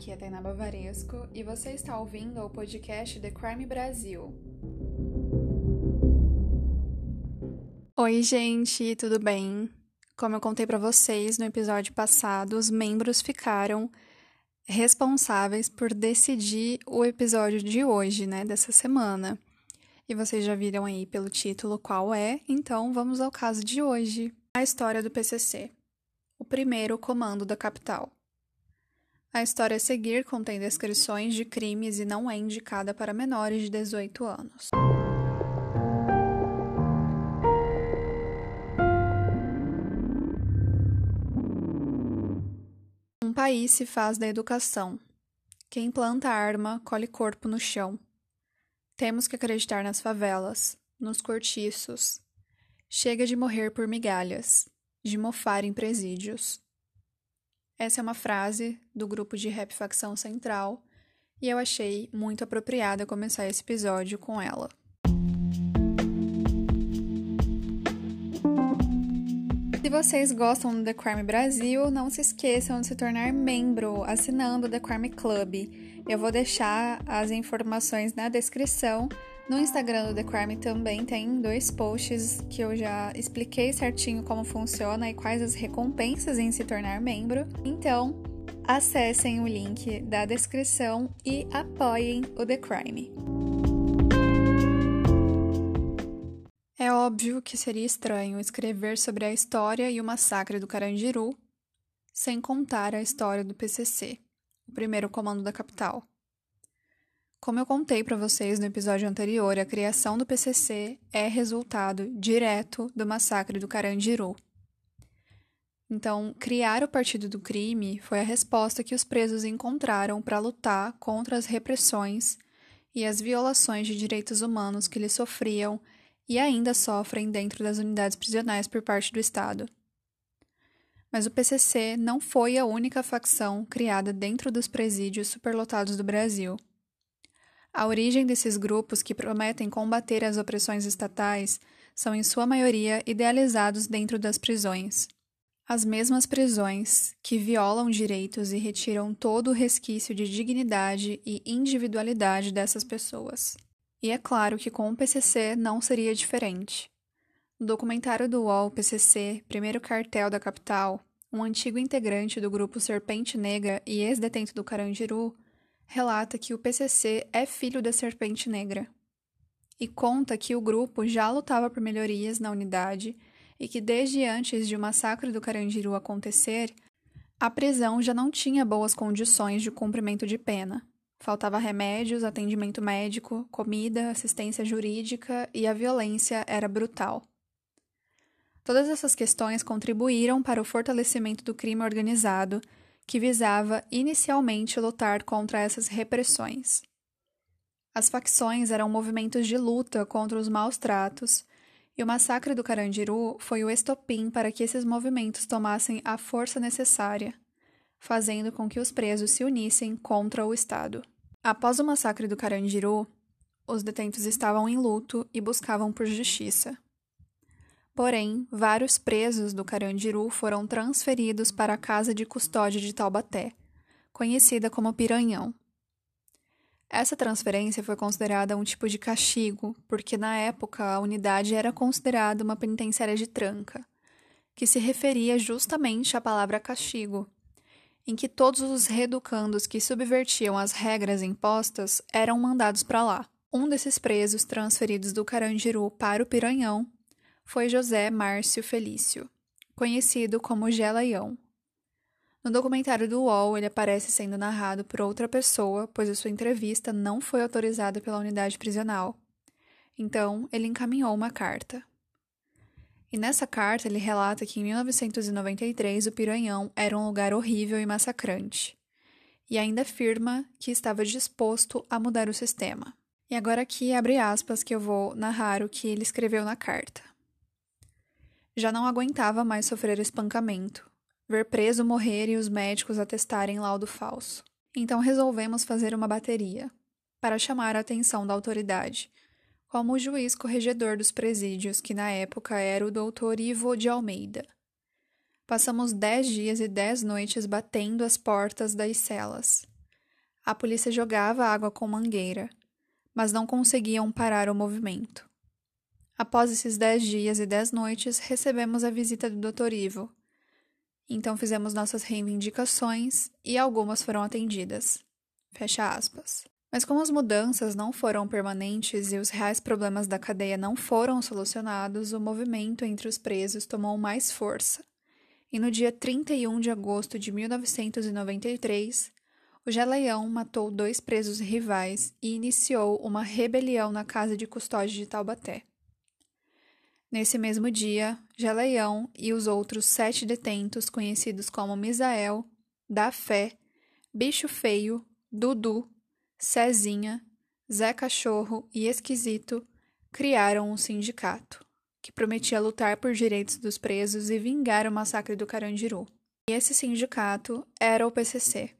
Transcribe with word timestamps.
aqui 0.00 0.12
é 0.12 0.16
Tainá 0.16 0.40
Bavaresco 0.40 1.28
e 1.34 1.42
você 1.42 1.72
está 1.72 2.00
ouvindo 2.00 2.40
o 2.40 2.48
podcast 2.48 3.20
The 3.20 3.30
Crime 3.30 3.66
Brasil. 3.66 4.34
Oi, 7.98 8.22
gente, 8.22 8.96
tudo 8.96 9.18
bem? 9.18 9.68
Como 10.16 10.34
eu 10.34 10.40
contei 10.40 10.66
para 10.66 10.78
vocês 10.78 11.36
no 11.36 11.44
episódio 11.44 11.92
passado, 11.92 12.54
os 12.56 12.70
membros 12.70 13.20
ficaram 13.20 13.90
responsáveis 14.64 15.68
por 15.68 15.92
decidir 15.92 16.78
o 16.86 17.04
episódio 17.04 17.62
de 17.62 17.84
hoje, 17.84 18.26
né, 18.26 18.42
dessa 18.42 18.72
semana. 18.72 19.38
E 20.08 20.14
vocês 20.14 20.46
já 20.46 20.54
viram 20.54 20.86
aí 20.86 21.04
pelo 21.04 21.28
título 21.28 21.78
qual 21.78 22.14
é, 22.14 22.40
então 22.48 22.94
vamos 22.94 23.20
ao 23.20 23.30
caso 23.30 23.62
de 23.62 23.82
hoje. 23.82 24.34
A 24.56 24.62
história 24.62 25.02
do 25.02 25.10
PCC. 25.10 25.70
O 26.38 26.44
primeiro 26.46 26.96
comando 26.96 27.44
da 27.44 27.54
capital. 27.54 28.10
A 29.32 29.44
história 29.44 29.76
a 29.76 29.80
seguir 29.80 30.24
contém 30.24 30.58
descrições 30.58 31.34
de 31.34 31.44
crimes 31.44 32.00
e 32.00 32.04
não 32.04 32.28
é 32.28 32.36
indicada 32.36 32.92
para 32.92 33.14
menores 33.14 33.62
de 33.62 33.70
18 33.70 34.24
anos. 34.24 34.70
Um 43.22 43.32
país 43.32 43.70
se 43.70 43.86
faz 43.86 44.18
da 44.18 44.26
educação. 44.26 44.98
Quem 45.70 45.92
planta 45.92 46.28
arma 46.28 46.82
colhe 46.84 47.06
corpo 47.06 47.46
no 47.46 47.60
chão. 47.60 47.96
Temos 48.96 49.28
que 49.28 49.36
acreditar 49.36 49.84
nas 49.84 50.00
favelas, 50.00 50.76
nos 50.98 51.20
cortiços. 51.20 52.20
Chega 52.88 53.24
de 53.24 53.36
morrer 53.36 53.70
por 53.70 53.86
migalhas, 53.86 54.68
de 55.04 55.16
mofar 55.16 55.62
em 55.62 55.72
presídios. 55.72 56.60
Essa 57.80 57.98
é 57.98 58.02
uma 58.02 58.12
frase 58.12 58.78
do 58.94 59.08
grupo 59.08 59.38
de 59.38 59.48
rap 59.48 59.72
Facção 59.72 60.14
Central 60.14 60.82
e 61.40 61.48
eu 61.48 61.56
achei 61.56 62.10
muito 62.12 62.44
apropriada 62.44 63.06
começar 63.06 63.48
esse 63.48 63.62
episódio 63.62 64.18
com 64.18 64.38
ela. 64.38 64.68
Se 69.80 69.88
vocês 69.88 70.30
gostam 70.30 70.74
do 70.74 70.84
The 70.84 70.92
Crime 70.92 71.22
Brasil, 71.22 71.90
não 71.90 72.10
se 72.10 72.20
esqueçam 72.20 72.82
de 72.82 72.88
se 72.88 72.94
tornar 72.94 73.32
membro 73.32 74.04
assinando 74.04 74.66
o 74.66 74.70
The 74.70 74.78
Crime 74.78 75.08
Club. 75.08 75.72
Eu 76.06 76.18
vou 76.18 76.30
deixar 76.30 77.02
as 77.06 77.30
informações 77.30 78.12
na 78.12 78.28
descrição 78.28 79.08
no 79.48 79.58
Instagram 79.58 80.08
do 80.08 80.14
The 80.14 80.24
Crime 80.24 80.56
também 80.56 81.04
tem 81.04 81.40
dois 81.40 81.70
posts 81.70 82.40
que 82.48 82.62
eu 82.62 82.76
já 82.76 83.12
expliquei 83.14 83.72
certinho 83.72 84.22
como 84.22 84.44
funciona 84.44 85.10
e 85.10 85.14
quais 85.14 85.42
as 85.42 85.54
recompensas 85.54 86.38
em 86.38 86.52
se 86.52 86.64
tornar 86.64 87.00
membro. 87.00 87.46
Então, 87.64 88.22
acessem 88.64 89.40
o 89.40 89.46
link 89.46 90.00
da 90.02 90.24
descrição 90.24 91.12
e 91.24 91.46
apoiem 91.52 92.22
o 92.36 92.46
The 92.46 92.56
Crime. 92.56 93.12
É 96.78 96.92
óbvio 96.92 97.42
que 97.42 97.56
seria 97.56 97.84
estranho 97.84 98.40
escrever 98.40 98.96
sobre 98.96 99.24
a 99.24 99.32
história 99.32 99.90
e 99.90 100.00
o 100.00 100.04
massacre 100.04 100.58
do 100.58 100.66
Carandiru 100.66 101.36
sem 102.12 102.40
contar 102.40 102.94
a 102.94 103.02
história 103.02 103.44
do 103.44 103.54
PCC, 103.54 104.18
o 104.68 104.72
primeiro 104.72 105.08
comando 105.08 105.42
da 105.42 105.52
capital. 105.52 106.09
Como 107.40 107.58
eu 107.58 107.64
contei 107.64 108.04
para 108.04 108.18
vocês 108.18 108.58
no 108.58 108.66
episódio 108.66 109.08
anterior, 109.08 109.58
a 109.58 109.64
criação 109.64 110.18
do 110.18 110.26
PCC 110.26 110.98
é 111.10 111.26
resultado 111.26 112.12
direto 112.14 112.92
do 112.94 113.06
massacre 113.06 113.58
do 113.58 113.66
Carandiru. 113.66 114.36
Então, 115.88 116.34
criar 116.38 116.84
o 116.84 116.88
Partido 116.88 117.30
do 117.30 117.40
Crime 117.40 117.98
foi 117.98 118.20
a 118.20 118.24
resposta 118.24 118.84
que 118.84 118.94
os 118.94 119.04
presos 119.04 119.42
encontraram 119.42 120.20
para 120.20 120.38
lutar 120.38 120.92
contra 120.98 121.34
as 121.34 121.46
repressões 121.46 122.36
e 122.94 123.06
as 123.06 123.22
violações 123.22 123.86
de 123.86 123.96
direitos 123.96 124.42
humanos 124.42 124.86
que 124.86 124.98
eles 124.98 125.12
sofriam 125.12 125.80
e 126.28 126.38
ainda 126.38 126.74
sofrem 126.74 127.30
dentro 127.30 127.64
das 127.64 127.78
unidades 127.78 128.16
prisionais 128.16 128.68
por 128.68 128.82
parte 128.82 129.10
do 129.14 129.18
Estado. 129.18 129.66
Mas 131.10 131.24
o 131.24 131.30
PCC 131.30 131.96
não 131.96 132.20
foi 132.20 132.58
a 132.58 132.66
única 132.66 133.02
facção 133.02 133.64
criada 133.64 134.12
dentro 134.12 134.52
dos 134.52 134.68
presídios 134.68 135.28
superlotados 135.28 135.96
do 135.96 136.04
Brasil. 136.04 136.58
A 137.72 137.86
origem 137.86 138.26
desses 138.26 138.56
grupos 138.56 139.02
que 139.02 139.14
prometem 139.14 139.70
combater 139.70 140.24
as 140.24 140.36
opressões 140.36 140.84
estatais 140.84 141.60
são, 141.94 142.14
em 142.14 142.22
sua 142.22 142.46
maioria, 142.46 143.02
idealizados 143.06 143.86
dentro 143.86 144.18
das 144.18 144.38
prisões. 144.38 145.06
As 145.68 145.84
mesmas 145.84 146.26
prisões 146.26 147.14
que 147.22 147.38
violam 147.38 147.88
direitos 147.88 148.52
e 148.52 148.58
retiram 148.58 149.14
todo 149.14 149.50
o 149.50 149.54
resquício 149.54 150.14
de 150.14 150.28
dignidade 150.28 151.20
e 151.24 151.42
individualidade 151.46 152.52
dessas 152.52 152.82
pessoas. 152.82 153.56
E 154.02 154.10
é 154.10 154.18
claro 154.18 154.58
que 154.58 154.70
com 154.70 154.90
o 154.90 154.96
PCC 154.96 155.54
não 155.54 155.80
seria 155.80 156.14
diferente. 156.14 156.90
No 157.58 157.66
documentário 157.66 158.28
do 158.28 158.44
UOL 158.44 158.70
PCC, 158.70 159.44
primeiro 159.46 159.80
cartel 159.80 160.28
da 160.28 160.40
capital, 160.40 161.04
um 161.32 161.42
antigo 161.42 161.78
integrante 161.78 162.40
do 162.40 162.50
grupo 162.50 162.80
Serpente 162.80 163.38
Negra 163.38 163.80
e 163.86 164.00
ex-detento 164.00 164.54
do 164.54 164.64
Carandiru 164.64 165.36
relata 165.92 166.38
que 166.38 166.54
o 166.54 166.58
PCC 166.58 167.26
é 167.32 167.44
filho 167.44 167.82
da 167.82 167.92
Serpente 167.92 168.48
Negra 168.48 168.86
e 169.78 169.88
conta 169.88 170.38
que 170.38 170.54
o 170.54 170.60
grupo 170.60 171.04
já 171.04 171.28
lutava 171.28 171.68
por 171.68 171.80
melhorias 171.80 172.38
na 172.38 172.52
unidade 172.52 173.16
e 173.58 173.66
que 173.66 173.80
desde 173.80 174.24
antes 174.24 174.68
de 174.68 174.76
o 174.76 174.78
massacre 174.78 175.32
do 175.32 175.40
Carandiru 175.40 175.96
acontecer, 175.96 176.72
a 177.40 177.50
prisão 177.50 178.00
já 178.00 178.14
não 178.14 178.30
tinha 178.30 178.64
boas 178.64 178.94
condições 178.94 179.62
de 179.62 179.70
cumprimento 179.72 180.28
de 180.28 180.38
pena. 180.38 180.86
Faltava 181.18 181.58
remédios, 181.58 182.22
atendimento 182.22 182.80
médico, 182.80 183.48
comida, 183.50 184.12
assistência 184.12 184.64
jurídica 184.64 185.50
e 185.52 185.66
a 185.66 185.72
violência 185.72 186.44
era 186.46 186.68
brutal. 186.68 187.20
Todas 188.62 188.88
essas 188.88 189.16
questões 189.16 189.64
contribuíram 189.64 190.40
para 190.40 190.62
o 190.62 190.64
fortalecimento 190.64 191.42
do 191.42 191.52
crime 191.52 191.82
organizado 191.82 192.60
que 193.10 193.18
visava 193.18 193.82
inicialmente 193.90 194.78
lutar 194.78 195.24
contra 195.24 195.58
essas 195.58 195.88
repressões. 195.88 196.80
As 197.92 198.08
facções 198.08 198.70
eram 198.70 198.88
movimentos 198.88 199.48
de 199.48 199.58
luta 199.58 200.06
contra 200.06 200.38
os 200.38 200.48
maus 200.48 200.78
tratos, 200.78 201.44
e 201.98 202.04
o 202.04 202.06
massacre 202.06 202.54
do 202.54 202.62
Carandiru 202.62 203.36
foi 203.40 203.64
o 203.64 203.68
estopim 203.68 204.30
para 204.30 204.52
que 204.52 204.62
esses 204.62 204.84
movimentos 204.84 205.44
tomassem 205.44 206.00
a 206.04 206.16
força 206.16 206.60
necessária, 206.60 207.34
fazendo 207.98 208.52
com 208.52 208.68
que 208.68 208.78
os 208.78 208.92
presos 208.92 209.32
se 209.32 209.42
unissem 209.42 209.96
contra 209.96 210.46
o 210.46 210.54
Estado. 210.54 211.02
Após 211.42 211.80
o 211.80 211.84
massacre 211.84 212.28
do 212.28 212.36
Carandiru, 212.36 213.08
os 213.66 213.82
detentos 213.82 214.24
estavam 214.24 214.68
em 214.68 214.76
luto 214.76 215.28
e 215.34 215.40
buscavam 215.40 215.92
por 215.92 216.06
justiça. 216.06 216.78
Porém, 217.94 218.46
vários 218.50 218.98
presos 218.98 219.52
do 219.52 219.64
Carandiru 219.64 220.30
foram 220.30 220.66
transferidos 220.66 221.50
para 221.50 221.74
a 221.74 221.78
Casa 221.78 222.14
de 222.14 222.24
Custódia 222.24 222.80
de 222.80 222.92
Taubaté, 222.92 223.52
conhecida 224.12 224.70
como 224.70 224.92
Piranhão. 224.92 225.54
Essa 226.88 227.16
transferência 227.16 227.84
foi 227.84 227.94
considerada 227.94 228.56
um 228.56 228.64
tipo 228.64 228.88
de 228.88 228.98
castigo, 228.98 229.76
porque 229.86 230.16
na 230.16 230.36
época 230.36 230.84
a 230.84 230.98
unidade 230.98 231.54
era 231.54 231.72
considerada 231.72 232.42
uma 232.42 232.56
penitenciária 232.56 233.14
de 233.14 233.26
tranca, 233.26 233.86
que 234.56 234.66
se 234.66 234.78
referia 234.78 235.38
justamente 235.38 236.16
à 236.16 236.20
palavra 236.20 236.58
castigo, 236.58 237.28
em 238.06 238.16
que 238.16 238.28
todos 238.28 238.60
os 238.60 238.86
reeducandos 238.86 239.66
que 239.66 239.80
subvertiam 239.80 240.58
as 240.58 240.72
regras 240.72 241.22
impostas 241.22 242.02
eram 242.12 242.38
mandados 242.40 242.82
para 242.82 243.04
lá. 243.04 243.28
Um 243.52 243.68
desses 243.68 243.98
presos 243.98 244.44
transferidos 244.44 245.12
do 245.12 245.24
Carandiru 245.24 245.90
para 245.92 246.22
o 246.22 246.26
Piranhão 246.26 246.86
foi 247.50 247.68
José 247.68 248.10
Márcio 248.10 248.62
Felício, 248.62 249.28
conhecido 249.74 250.38
como 250.38 250.70
Gelaião. 250.70 251.36
No 252.44 252.50
documentário 252.52 253.08
do 253.08 253.22
UOL, 253.22 253.58
ele 253.58 253.66
aparece 253.66 254.12
sendo 254.12 254.38
narrado 254.38 254.84
por 254.84 255.00
outra 255.00 255.28
pessoa, 255.28 255.88
pois 255.88 256.08
a 256.08 256.14
sua 256.14 256.30
entrevista 256.30 256.92
não 256.92 257.20
foi 257.20 257.42
autorizada 257.42 258.00
pela 258.00 258.18
unidade 258.18 258.56
prisional. 258.56 259.18
Então, 259.98 260.48
ele 260.52 260.68
encaminhou 260.68 261.12
uma 261.12 261.28
carta. 261.28 261.82
E 263.10 263.18
nessa 263.18 263.48
carta 263.48 263.88
ele 263.88 263.98
relata 263.98 264.46
que 264.46 264.60
em 264.60 264.62
1993 264.62 266.06
o 266.06 266.12
Piranhão 266.12 266.70
era 266.76 266.96
um 266.96 267.04
lugar 267.04 267.34
horrível 267.34 267.80
e 267.80 267.84
massacrante. 267.84 268.78
E 269.50 269.58
ainda 269.58 269.82
afirma 269.82 270.44
que 270.56 270.70
estava 270.70 271.04
disposto 271.04 271.84
a 271.90 271.98
mudar 271.98 272.28
o 272.28 272.32
sistema. 272.32 272.94
E 273.28 273.34
agora 273.34 273.62
aqui 273.62 273.92
abre 273.92 274.18
aspas 274.18 274.62
que 274.62 274.72
eu 274.72 274.78
vou 274.78 275.16
narrar 275.16 275.64
o 275.64 275.68
que 275.68 275.88
ele 275.88 276.04
escreveu 276.04 276.44
na 276.44 276.54
carta. 276.54 277.09
Já 278.60 278.70
não 278.70 278.84
aguentava 278.84 279.42
mais 279.42 279.64
sofrer 279.64 279.98
espancamento, 279.98 280.86
ver 281.26 281.46
preso 281.46 281.82
morrer 281.82 282.28
e 282.28 282.36
os 282.36 282.46
médicos 282.46 282.98
atestarem 282.98 283.58
laudo 283.58 283.86
falso. 283.86 284.44
Então 284.76 285.00
resolvemos 285.00 285.64
fazer 285.64 285.94
uma 285.94 286.06
bateria, 286.06 286.70
para 287.22 287.38
chamar 287.38 287.74
a 287.74 287.78
atenção 287.78 288.26
da 288.26 288.34
autoridade, 288.34 289.10
como 289.66 289.94
o 289.94 289.98
juiz 289.98 290.34
corregedor 290.34 290.98
dos 290.98 291.10
presídios, 291.10 291.80
que 291.80 291.94
na 291.94 292.10
época 292.10 292.58
era 292.58 292.86
o 292.86 292.90
doutor 292.90 293.40
Ivo 293.40 293.74
de 293.74 293.88
Almeida. 293.88 294.46
Passamos 295.46 295.94
dez 295.94 296.26
dias 296.26 296.60
e 296.60 296.68
dez 296.68 297.02
noites 297.02 297.46
batendo 297.46 298.04
as 298.04 298.18
portas 298.18 298.74
das 298.74 298.98
celas, 298.98 299.66
A 300.44 300.54
polícia 300.54 300.92
jogava 300.92 301.46
água 301.46 301.70
com 301.70 301.88
mangueira, 301.88 302.50
mas 303.14 303.32
não 303.32 303.46
conseguiam 303.46 304.12
parar 304.12 304.50
o 304.50 304.54
movimento. 304.54 305.29
Após 306.20 306.52
esses 306.52 306.76
dez 306.76 307.02
dias 307.02 307.40
e 307.40 307.46
dez 307.46 307.72
noites, 307.72 308.18
recebemos 308.18 308.84
a 308.84 308.90
visita 308.90 309.30
do 309.30 309.50
Dr. 309.50 309.72
Ivo. 309.72 310.12
Então 311.08 311.34
fizemos 311.34 311.72
nossas 311.72 312.02
reivindicações 312.02 313.30
e 313.42 313.56
algumas 313.56 314.02
foram 314.02 314.22
atendidas. 314.22 315.02
Fecha 315.50 315.88
aspas. 315.88 316.44
Mas 316.70 316.84
como 316.84 317.00
as 317.00 317.08
mudanças 317.08 317.74
não 317.74 317.90
foram 317.90 318.28
permanentes 318.28 319.12
e 319.12 319.16
os 319.16 319.30
reais 319.30 319.60
problemas 319.60 320.06
da 320.06 320.18
cadeia 320.18 320.58
não 320.58 320.76
foram 320.76 321.22
solucionados, 321.22 322.12
o 322.12 322.20
movimento 322.20 322.84
entre 322.84 323.08
os 323.08 323.16
presos 323.16 323.64
tomou 323.64 323.96
mais 323.96 324.30
força. 324.30 324.84
E 325.50 325.58
no 325.58 325.70
dia 325.70 325.90
31 325.90 326.60
de 326.60 326.70
agosto 326.70 327.18
de 327.18 327.32
1993, 327.32 329.10
o 329.64 329.70
Geleião 329.70 330.28
matou 330.28 330.70
dois 330.70 331.00
presos 331.00 331.40
rivais 331.40 332.12
e 332.20 332.34
iniciou 332.34 332.98
uma 332.98 333.22
rebelião 333.22 333.90
na 333.90 334.04
casa 334.04 334.36
de 334.36 334.46
custódia 334.46 334.94
de 334.94 335.06
Taubaté. 335.06 335.62
Nesse 337.10 337.36
mesmo 337.36 337.70
dia, 337.70 338.18
Geleião 338.38 339.10
e 339.18 339.32
os 339.32 339.48
outros 339.48 339.84
sete 339.84 340.24
detentos, 340.24 340.88
conhecidos 340.88 341.50
como 341.50 341.74
Misael, 341.74 342.44
Da 342.88 343.10
Fé, 343.10 343.58
Bicho 344.14 344.46
Feio, 344.46 345.04
Dudu 345.30 345.90
Cezinha, 346.38 347.20
Zé 347.70 347.92
Cachorro 347.92 348.68
e 348.74 348.86
Esquisito 348.86 349.66
criaram 350.12 350.70
um 350.70 350.76
sindicato, 350.76 351.64
que 352.00 352.12
prometia 352.12 352.60
lutar 352.60 352.96
por 352.96 353.12
direitos 353.12 353.58
dos 353.58 353.76
presos 353.76 354.30
e 354.30 354.38
vingar 354.38 354.86
o 354.86 354.92
massacre 354.92 355.36
do 355.36 355.46
Carandiru. 355.46 356.06
E 356.48 356.52
esse 356.52 356.72
sindicato 356.74 357.66
era 357.78 358.06
o 358.06 358.10
PCC, 358.10 358.70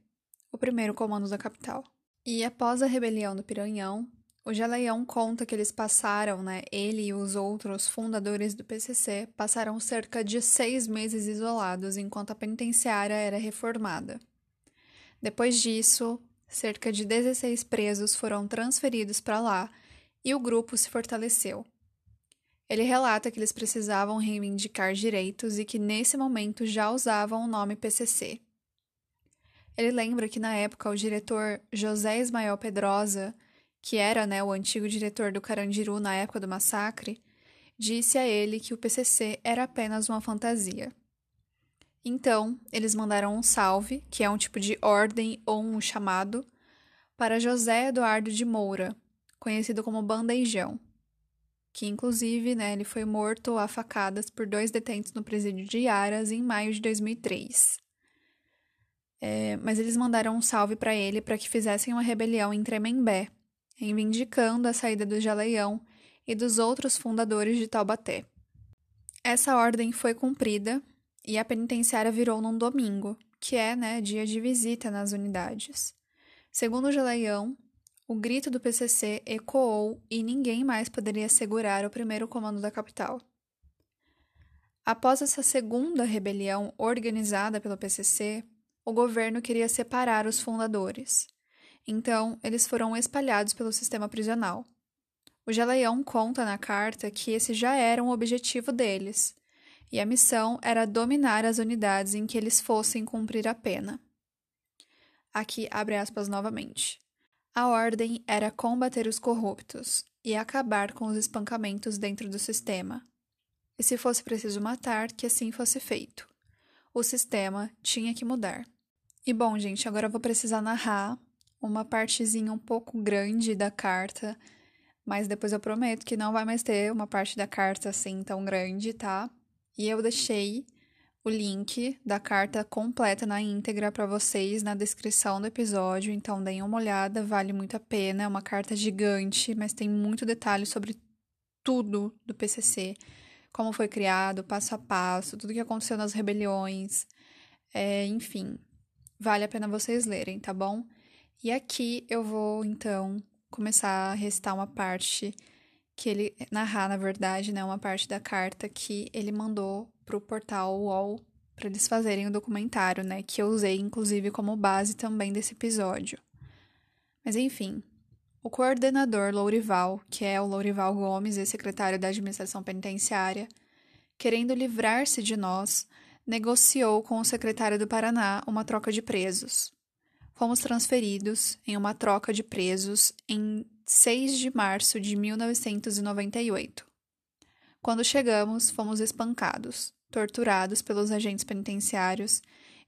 o 0.51 0.59
primeiro 0.59 0.95
comando 0.95 1.29
da 1.29 1.37
capital. 1.37 1.85
E 2.25 2.45
após 2.45 2.81
a 2.81 2.87
rebelião 2.87 3.37
do 3.37 3.45
Piranhão, 3.45 4.11
o 4.51 4.55
Geleião 4.55 5.05
conta 5.05 5.47
que 5.47 5.55
eles 5.55 5.71
passaram, 5.71 6.43
né, 6.43 6.63
ele 6.73 7.07
e 7.07 7.15
os 7.15 7.37
outros 7.37 7.87
fundadores 7.87 8.53
do 8.53 8.65
PCC, 8.65 9.29
passaram 9.37 9.79
cerca 9.79 10.25
de 10.25 10.43
seis 10.43 10.89
meses 10.89 11.29
isolados 11.29 11.97
enquanto 11.97 12.33
a 12.33 12.35
penitenciária 12.35 13.15
era 13.15 13.39
reformada. 13.39 14.19
Depois 15.23 15.63
disso, 15.63 16.21
cerca 16.49 16.91
de 16.91 17.05
16 17.05 17.63
presos 17.63 18.17
foram 18.17 18.49
transferidos 18.49 19.21
para 19.21 19.39
lá 19.39 19.71
e 20.25 20.35
o 20.35 20.41
grupo 20.41 20.77
se 20.77 20.91
fortaleceu. 20.91 21.65
Ele 22.69 22.83
relata 22.83 23.31
que 23.31 23.39
eles 23.39 23.53
precisavam 23.53 24.17
reivindicar 24.17 24.95
direitos 24.95 25.61
e 25.61 25.65
que 25.65 25.79
nesse 25.79 26.17
momento 26.17 26.67
já 26.67 26.91
usavam 26.91 27.45
o 27.45 27.49
nome 27.49 27.77
PCC. 27.77 28.41
Ele 29.77 29.93
lembra 29.93 30.29
que 30.29 30.41
na 30.41 30.57
época 30.57 30.91
o 30.91 30.97
diretor 30.97 31.61
José 31.73 32.19
Ismael 32.19 32.59
Pedrosa, 32.59 33.33
que 33.83 33.97
era 33.97 34.27
né, 34.27 34.43
o 34.43 34.53
antigo 34.53 34.89
diretor 34.89 35.33
do 35.33 35.41
Carandiru 35.41 35.99
na 35.99 36.15
época 36.15 36.41
do 36.41 36.49
massacre, 36.49 37.23
disse 37.79 38.19
a 38.19 38.27
ele 38.27 38.61
que 38.61 38.75
o 38.75 38.79
PCC 38.79 39.41
era 39.43 39.63
apenas 39.65 40.09
uma 40.09 40.21
fantasia. 40.21 40.93
Então, 42.05 42.59
eles 42.73 42.95
mandaram 42.95 43.37
um 43.37 43.43
salve, 43.43 44.03
que 44.11 44.25
é 44.25 44.31
um 44.31 44.39
tipo 44.39 44.59
de 44.59 44.79
ordem 44.81 45.43
ou 45.45 45.63
um 45.63 45.81
chamado, 45.81 46.47
para 47.17 47.39
José 47.39 47.89
Eduardo 47.89 48.31
de 48.31 48.45
Moura, 48.45 48.97
conhecido 49.39 49.83
como 49.83 50.03
Bandejão, 50.03 50.81
que 51.73 51.87
inclusive 51.87 52.55
né, 52.55 52.73
ele 52.73 52.85
foi 52.85 53.05
morto 53.05 53.59
a 53.59 53.69
facadas 53.69 54.31
por 54.31 54.47
dois 54.47 54.71
detentos 54.71 55.13
no 55.13 55.23
presídio 55.23 55.67
de 55.67 55.87
Aras 55.87 56.31
em 56.31 56.43
maio 56.43 56.73
de 56.73 56.81
2003. 56.81 57.79
É, 59.23 59.57
mas 59.59 59.79
eles 59.79 59.97
mandaram 59.97 60.35
um 60.35 60.41
salve 60.41 60.77
para 60.77 60.95
ele 60.95 61.21
para 61.21 61.37
que 61.37 61.49
fizessem 61.49 61.93
uma 61.93 62.03
rebelião 62.03 62.55
em 62.55 62.63
Tremembé, 62.63 63.29
reivindicando 63.81 64.69
a 64.69 64.75
saída 64.75 65.07
do 65.07 65.19
Jaleião 65.19 65.81
e 66.27 66.35
dos 66.35 66.59
outros 66.59 66.99
fundadores 66.99 67.57
de 67.57 67.67
Taubaté. 67.67 68.27
Essa 69.25 69.57
ordem 69.57 69.91
foi 69.91 70.13
cumprida 70.13 70.83
e 71.27 71.39
a 71.39 71.45
penitenciária 71.47 72.13
virou 72.13 72.43
num 72.43 72.59
domingo, 72.59 73.17
que 73.41 73.57
é 73.57 73.75
né, 73.75 74.03
dia 74.03 74.27
de 74.27 74.39
visita 74.39 74.91
nas 74.91 75.13
unidades. 75.13 75.95
Segundo 76.53 76.89
o 76.89 76.93
Geleião, 76.93 77.57
o 78.07 78.15
grito 78.15 78.51
do 78.51 78.61
PCC 78.61 79.23
ecoou 79.25 79.99
e 80.11 80.23
ninguém 80.23 80.63
mais 80.63 80.91
poderia 80.91 81.29
segurar 81.31 81.83
o 81.87 81.91
primeiro 81.91 82.29
comando 82.29 82.61
da 82.61 82.71
capital. 82.71 83.19
Após 84.85 85.23
essa 85.23 85.43
segunda 85.43 86.05
rebelião 86.05 86.75
organizada 86.77 87.59
pelo 87.59 87.79
PCC, 87.79 88.45
o 88.85 88.93
governo 88.93 89.41
queria 89.41 89.71
separar 89.71 90.27
os 90.27 90.39
fundadores. 90.39 91.27
Então, 91.87 92.39
eles 92.43 92.67
foram 92.67 92.97
espalhados 92.97 93.53
pelo 93.53 93.73
sistema 93.73 94.09
prisional. 94.09 94.65
O 95.47 95.53
Geleião 95.53 96.03
conta 96.03 96.45
na 96.45 96.59
carta 96.59 97.11
que 97.11 97.33
esse 97.33 97.55
já 97.55 97.75
era 97.75 98.03
um 98.03 98.11
objetivo 98.11 98.71
deles, 98.71 99.35
e 99.91 99.99
a 99.99 100.07
missão 100.07 100.59
era 100.63 100.87
dominar 100.87 101.45
as 101.45 101.59
unidades 101.59 102.15
em 102.15 102.27
que 102.27 102.39
eles 102.39 102.61
fossem 102.61 103.05
cumprir 103.05 103.49
a 103.49 103.55
pena. 103.55 104.01
Aqui 105.33 105.69
abre 105.71 105.97
aspas 105.97 106.29
novamente. 106.29 107.01
A 107.55 107.69
ordem 107.69 108.23
era 108.27 108.51
combater 108.51 109.07
os 109.07 109.19
corruptos 109.19 110.05
e 110.25 110.37
acabar 110.37 110.93
com 110.93 111.07
os 111.07 111.17
espancamentos 111.17 111.99
dentro 111.99 112.29
do 112.29 112.39
sistema. 112.39 113.05
E 113.79 113.83
se 113.83 113.97
fosse 113.97 114.23
preciso 114.23 114.61
matar, 114.61 115.11
que 115.11 115.27
assim 115.27 115.51
fosse 115.51 115.81
feito. 115.81 116.29
O 116.93 117.03
sistema 117.03 117.71
tinha 117.83 118.15
que 118.15 118.25
mudar. 118.25 118.65
E 119.27 119.33
bom, 119.33 119.59
gente, 119.59 119.89
agora 119.89 120.07
eu 120.07 120.11
vou 120.11 120.21
precisar 120.21 120.61
narrar 120.61 121.19
uma 121.61 121.85
partezinha 121.85 122.53
um 122.53 122.59
pouco 122.59 123.01
grande 123.01 123.55
da 123.55 123.71
carta, 123.71 124.37
mas 125.05 125.29
depois 125.29 125.53
eu 125.53 125.61
prometo 125.61 126.05
que 126.05 126.17
não 126.17 126.33
vai 126.33 126.45
mais 126.45 126.63
ter 126.63 126.91
uma 126.93 127.07
parte 127.07 127.37
da 127.37 127.47
carta 127.47 127.89
assim 127.89 128.23
tão 128.23 128.45
grande, 128.45 128.93
tá? 128.93 129.31
E 129.77 129.89
eu 129.89 130.03
deixei 130.03 130.65
o 131.23 131.29
link 131.29 131.99
da 132.05 132.19
carta 132.19 132.65
completa 132.65 133.27
na 133.27 133.41
íntegra 133.43 133.93
para 133.93 134.07
vocês 134.07 134.63
na 134.63 134.75
descrição 134.75 135.41
do 135.41 135.47
episódio, 135.47 136.13
então 136.13 136.43
deem 136.43 136.63
uma 136.63 136.79
olhada, 136.79 137.25
vale 137.25 137.53
muito 137.53 137.77
a 137.77 137.81
pena. 137.81 138.23
É 138.23 138.29
uma 138.29 138.43
carta 138.43 138.75
gigante, 138.75 139.55
mas 139.55 139.73
tem 139.73 139.89
muito 139.89 140.25
detalhe 140.25 140.65
sobre 140.65 140.99
tudo 141.63 142.15
do 142.25 142.35
PCC, 142.35 142.95
como 143.53 143.73
foi 143.73 143.87
criado, 143.89 144.43
passo 144.43 144.75
a 144.75 144.79
passo, 144.79 145.37
tudo 145.37 145.53
que 145.53 145.61
aconteceu 145.61 145.97
nas 145.97 146.13
rebeliões, 146.13 147.07
é, 147.75 148.07
enfim, 148.07 148.59
vale 149.19 149.45
a 149.45 149.49
pena 149.49 149.69
vocês 149.69 150.07
lerem, 150.07 150.41
tá 150.41 150.55
bom? 150.55 150.85
E 151.43 151.51
aqui 151.51 152.05
eu 152.11 152.23
vou 152.23 152.67
então 152.67 153.17
começar 153.51 154.11
a 154.11 154.15
recitar 154.15 154.55
uma 154.55 154.67
parte 154.67 155.35
que 155.97 156.11
ele 156.11 156.37
narrar, 156.51 156.87
na 156.87 156.99
verdade, 156.99 157.51
né, 157.51 157.65
uma 157.65 157.79
parte 157.79 158.07
da 158.07 158.21
carta 158.21 158.69
que 158.69 159.09
ele 159.11 159.33
mandou 159.33 159.91
para 160.05 160.19
o 160.19 160.21
portal 160.21 160.79
UOL 160.79 161.19
para 161.57 161.67
eles 161.67 161.89
fazerem 161.89 162.27
o 162.27 162.31
documentário, 162.31 163.03
né, 163.03 163.23
que 163.23 163.41
eu 163.41 163.47
usei 163.47 163.79
inclusive 163.79 164.31
como 164.31 164.55
base 164.55 164.95
também 164.95 165.33
desse 165.33 165.55
episódio. 165.55 166.19
Mas 167.25 167.37
enfim, 167.37 167.83
o 168.43 168.51
coordenador 168.51 169.33
Lourival, 169.33 170.03
que 170.11 170.27
é 170.27 170.39
o 170.39 170.47
Lourival 170.47 170.95
Gomes, 170.95 171.39
ex-secretário 171.39 171.99
da 171.99 172.09
Administração 172.09 172.63
Penitenciária, 172.63 173.49
querendo 174.19 174.53
livrar-se 174.53 175.23
de 175.23 175.39
nós, 175.39 175.89
negociou 176.27 177.03
com 177.03 177.19
o 177.19 177.25
secretário 177.25 177.79
do 177.79 177.89
Paraná 177.89 178.43
uma 178.47 178.63
troca 178.63 178.93
de 178.93 179.01
presos. 179.01 179.73
Fomos 180.41 180.61
transferidos 180.61 181.59
em 181.67 181.77
uma 181.77 181.93
troca 181.93 182.33
de 182.33 182.43
presos 182.43 183.13
em 183.29 183.63
6 183.85 184.39
de 184.39 184.57
março 184.57 184.99
de 184.99 185.15
1998. 185.15 186.87
Quando 187.83 188.03
chegamos, 188.03 188.71
fomos 188.71 189.01
espancados, 189.01 189.93
torturados 190.11 190.81
pelos 190.81 191.11
agentes 191.11 191.45
penitenciários 191.45 192.41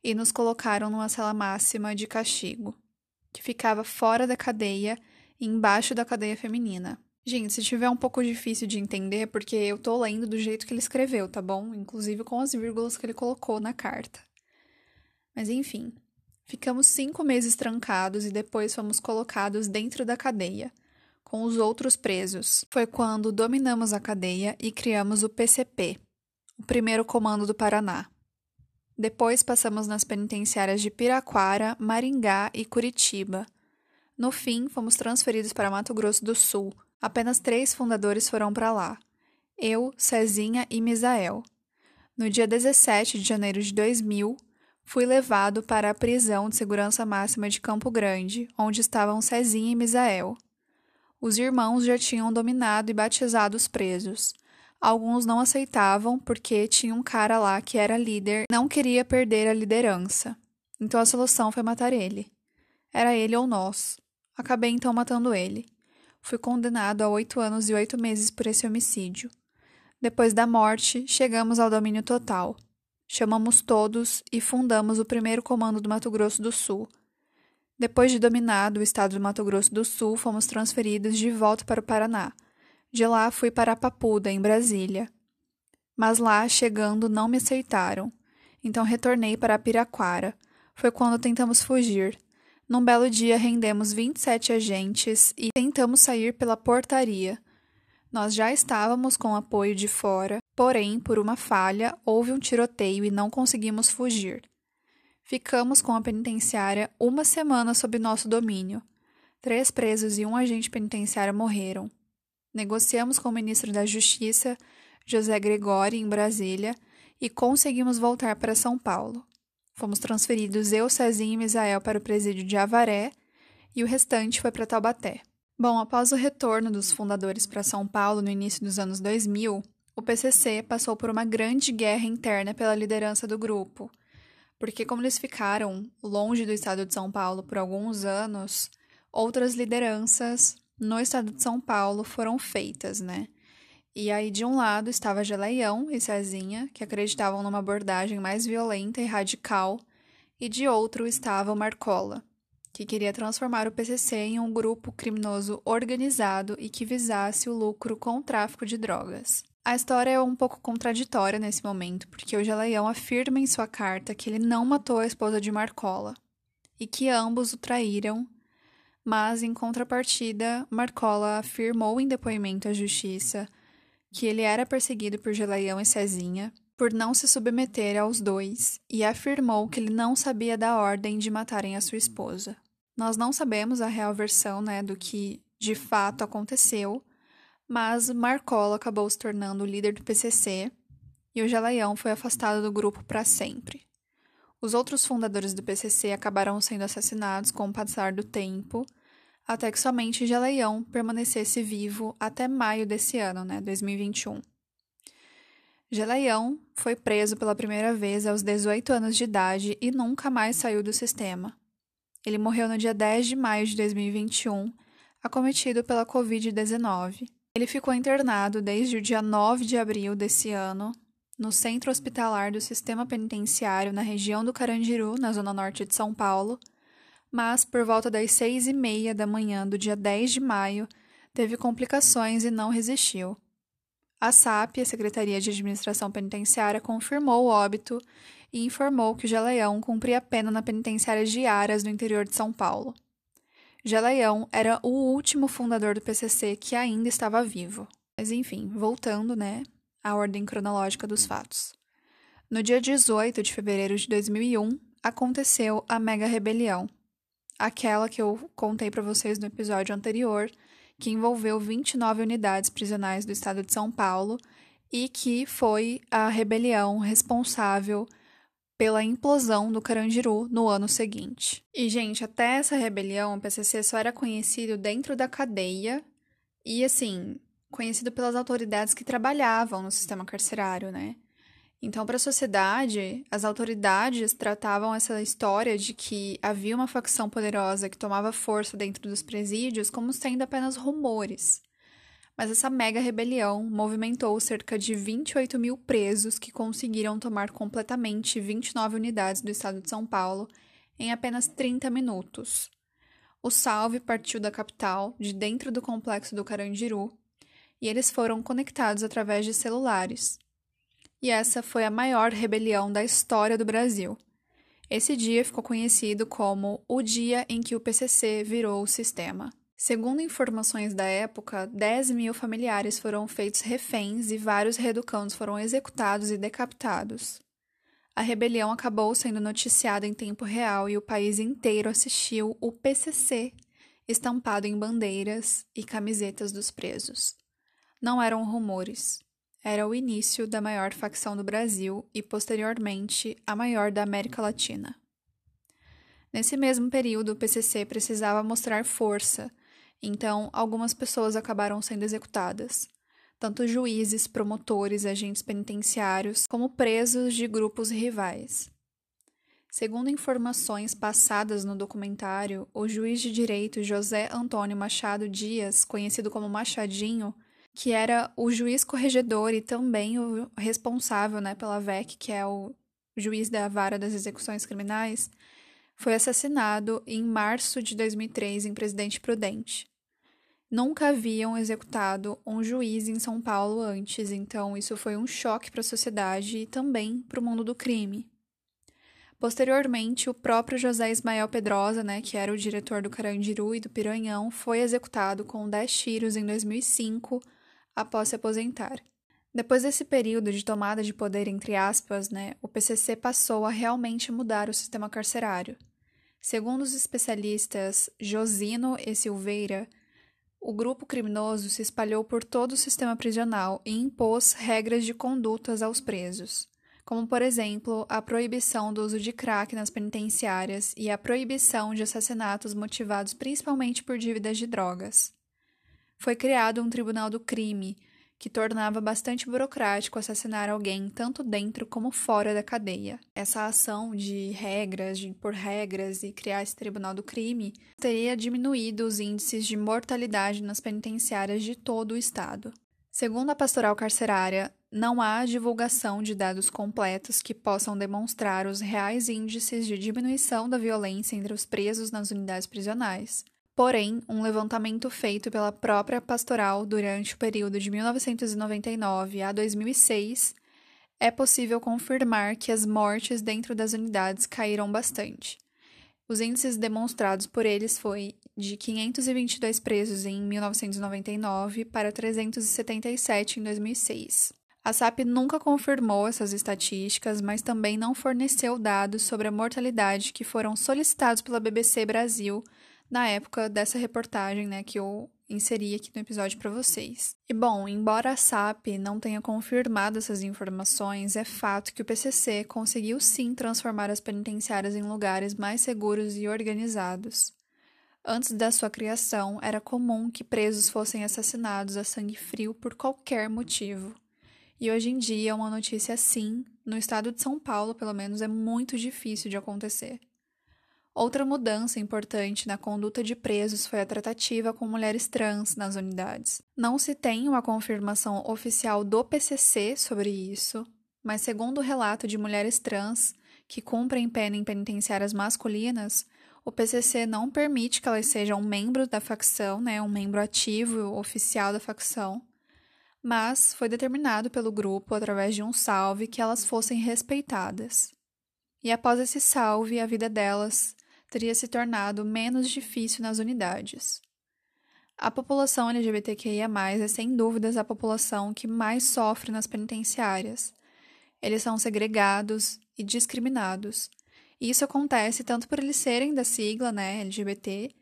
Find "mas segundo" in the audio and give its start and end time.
521.22-521.78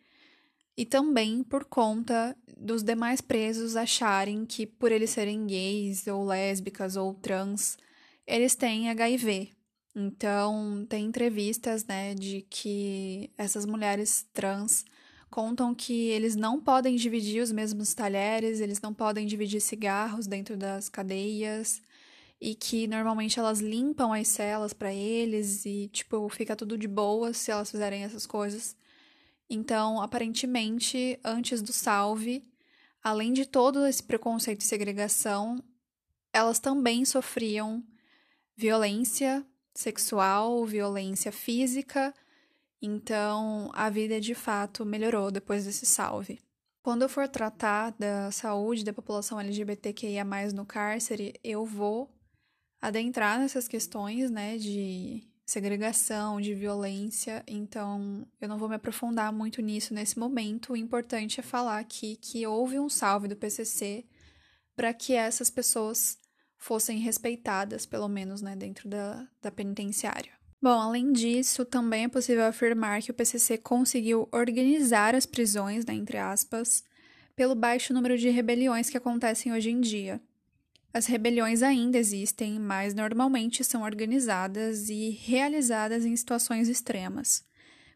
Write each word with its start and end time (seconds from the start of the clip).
e 0.76 0.84
também 0.84 1.42
por 1.42 1.64
conta 1.64 2.36
dos 2.54 2.82
demais 2.82 3.22
presos 3.22 3.76
acharem 3.76 4.44
que 4.44 4.66
por 4.66 4.92
eles 4.92 5.08
serem 5.08 5.46
gays 5.46 6.06
ou 6.06 6.22
lésbicas 6.22 6.96
ou 6.96 7.14
trans, 7.14 7.78
eles 8.26 8.54
têm 8.54 8.90
HIV. 8.90 9.52
Então, 9.94 10.86
tem 10.88 11.06
entrevistas, 11.06 11.84
né, 11.84 12.14
de 12.14 12.42
que 12.48 13.30
essas 13.36 13.66
mulheres 13.66 14.26
trans 14.32 14.84
contam 15.30 15.74
que 15.74 16.08
eles 16.08 16.36
não 16.36 16.60
podem 16.60 16.96
dividir 16.96 17.42
os 17.42 17.52
mesmos 17.52 17.94
talheres, 17.94 18.60
eles 18.60 18.80
não 18.80 18.94
podem 18.94 19.26
dividir 19.26 19.60
cigarros 19.60 20.26
dentro 20.26 20.56
das 20.56 20.88
cadeias, 20.88 21.82
e 22.40 22.54
que 22.54 22.86
normalmente 22.88 23.38
elas 23.38 23.60
limpam 23.60 24.12
as 24.12 24.28
celas 24.28 24.72
para 24.72 24.92
eles 24.92 25.66
e 25.66 25.88
tipo 25.92 26.28
fica 26.30 26.56
tudo 26.56 26.78
de 26.78 26.88
boa 26.88 27.32
se 27.34 27.50
elas 27.50 27.70
fizerem 27.70 28.02
essas 28.02 28.26
coisas. 28.26 28.74
Então, 29.48 30.00
aparentemente, 30.00 31.18
antes 31.24 31.60
do 31.60 31.72
salve, 31.72 32.44
além 33.02 33.32
de 33.32 33.44
todo 33.44 33.86
esse 33.86 34.02
preconceito 34.02 34.62
e 34.62 34.64
segregação, 34.64 35.62
elas 36.32 36.58
também 36.58 37.04
sofriam 37.04 37.84
violência 38.56 39.44
sexual, 39.74 40.64
violência 40.64 41.32
física. 41.32 42.14
Então, 42.82 43.70
a 43.74 43.90
vida 43.90 44.20
de 44.20 44.34
fato 44.34 44.84
melhorou 44.84 45.30
depois 45.30 45.64
desse 45.64 45.86
salve. 45.86 46.40
Quando 46.82 47.02
eu 47.02 47.08
for 47.08 47.28
tratar 47.28 47.94
da 47.98 48.30
saúde 48.30 48.84
da 48.84 48.92
população 48.92 49.38
LGBTQIA 49.38 50.24
no 50.54 50.64
cárcere, 50.64 51.34
eu 51.44 51.64
vou 51.66 52.10
adentrar 52.80 53.38
nessas 53.38 53.68
questões, 53.68 54.30
né, 54.30 54.56
de 54.56 55.30
segregação, 55.44 56.40
de 56.40 56.54
violência, 56.54 57.42
então 57.46 58.24
eu 58.40 58.48
não 58.48 58.56
vou 58.56 58.68
me 58.68 58.76
aprofundar 58.76 59.32
muito 59.32 59.60
nisso 59.60 59.92
nesse 59.92 60.18
momento. 60.18 60.72
O 60.72 60.76
importante 60.76 61.40
é 61.40 61.42
falar 61.42 61.80
aqui 61.80 62.16
que 62.16 62.46
houve 62.46 62.78
um 62.78 62.88
salve 62.88 63.26
do 63.26 63.36
PCC 63.36 64.06
para 64.76 64.94
que 64.94 65.12
essas 65.12 65.50
pessoas 65.50 66.16
fossem 66.60 66.98
respeitadas, 66.98 67.86
pelo 67.86 68.06
menos, 68.06 68.42
né, 68.42 68.54
dentro 68.54 68.86
da, 68.86 69.26
da 69.40 69.50
penitenciária. 69.50 70.30
Bom, 70.62 70.78
além 70.78 71.10
disso, 71.10 71.64
também 71.64 72.04
é 72.04 72.08
possível 72.08 72.44
afirmar 72.44 73.00
que 73.00 73.10
o 73.10 73.14
PCC 73.14 73.56
conseguiu 73.56 74.28
organizar 74.30 75.14
as 75.14 75.24
prisões, 75.24 75.86
né, 75.86 75.94
entre 75.94 76.18
aspas, 76.18 76.84
pelo 77.34 77.54
baixo 77.54 77.94
número 77.94 78.18
de 78.18 78.28
rebeliões 78.28 78.90
que 78.90 78.96
acontecem 78.98 79.50
hoje 79.50 79.70
em 79.70 79.80
dia. 79.80 80.20
As 80.92 81.06
rebeliões 81.06 81.62
ainda 81.62 81.96
existem, 81.96 82.60
mas 82.60 82.92
normalmente 82.92 83.64
são 83.64 83.82
organizadas 83.82 84.90
e 84.90 85.08
realizadas 85.08 86.04
em 86.04 86.14
situações 86.14 86.68
extremas, 86.68 87.42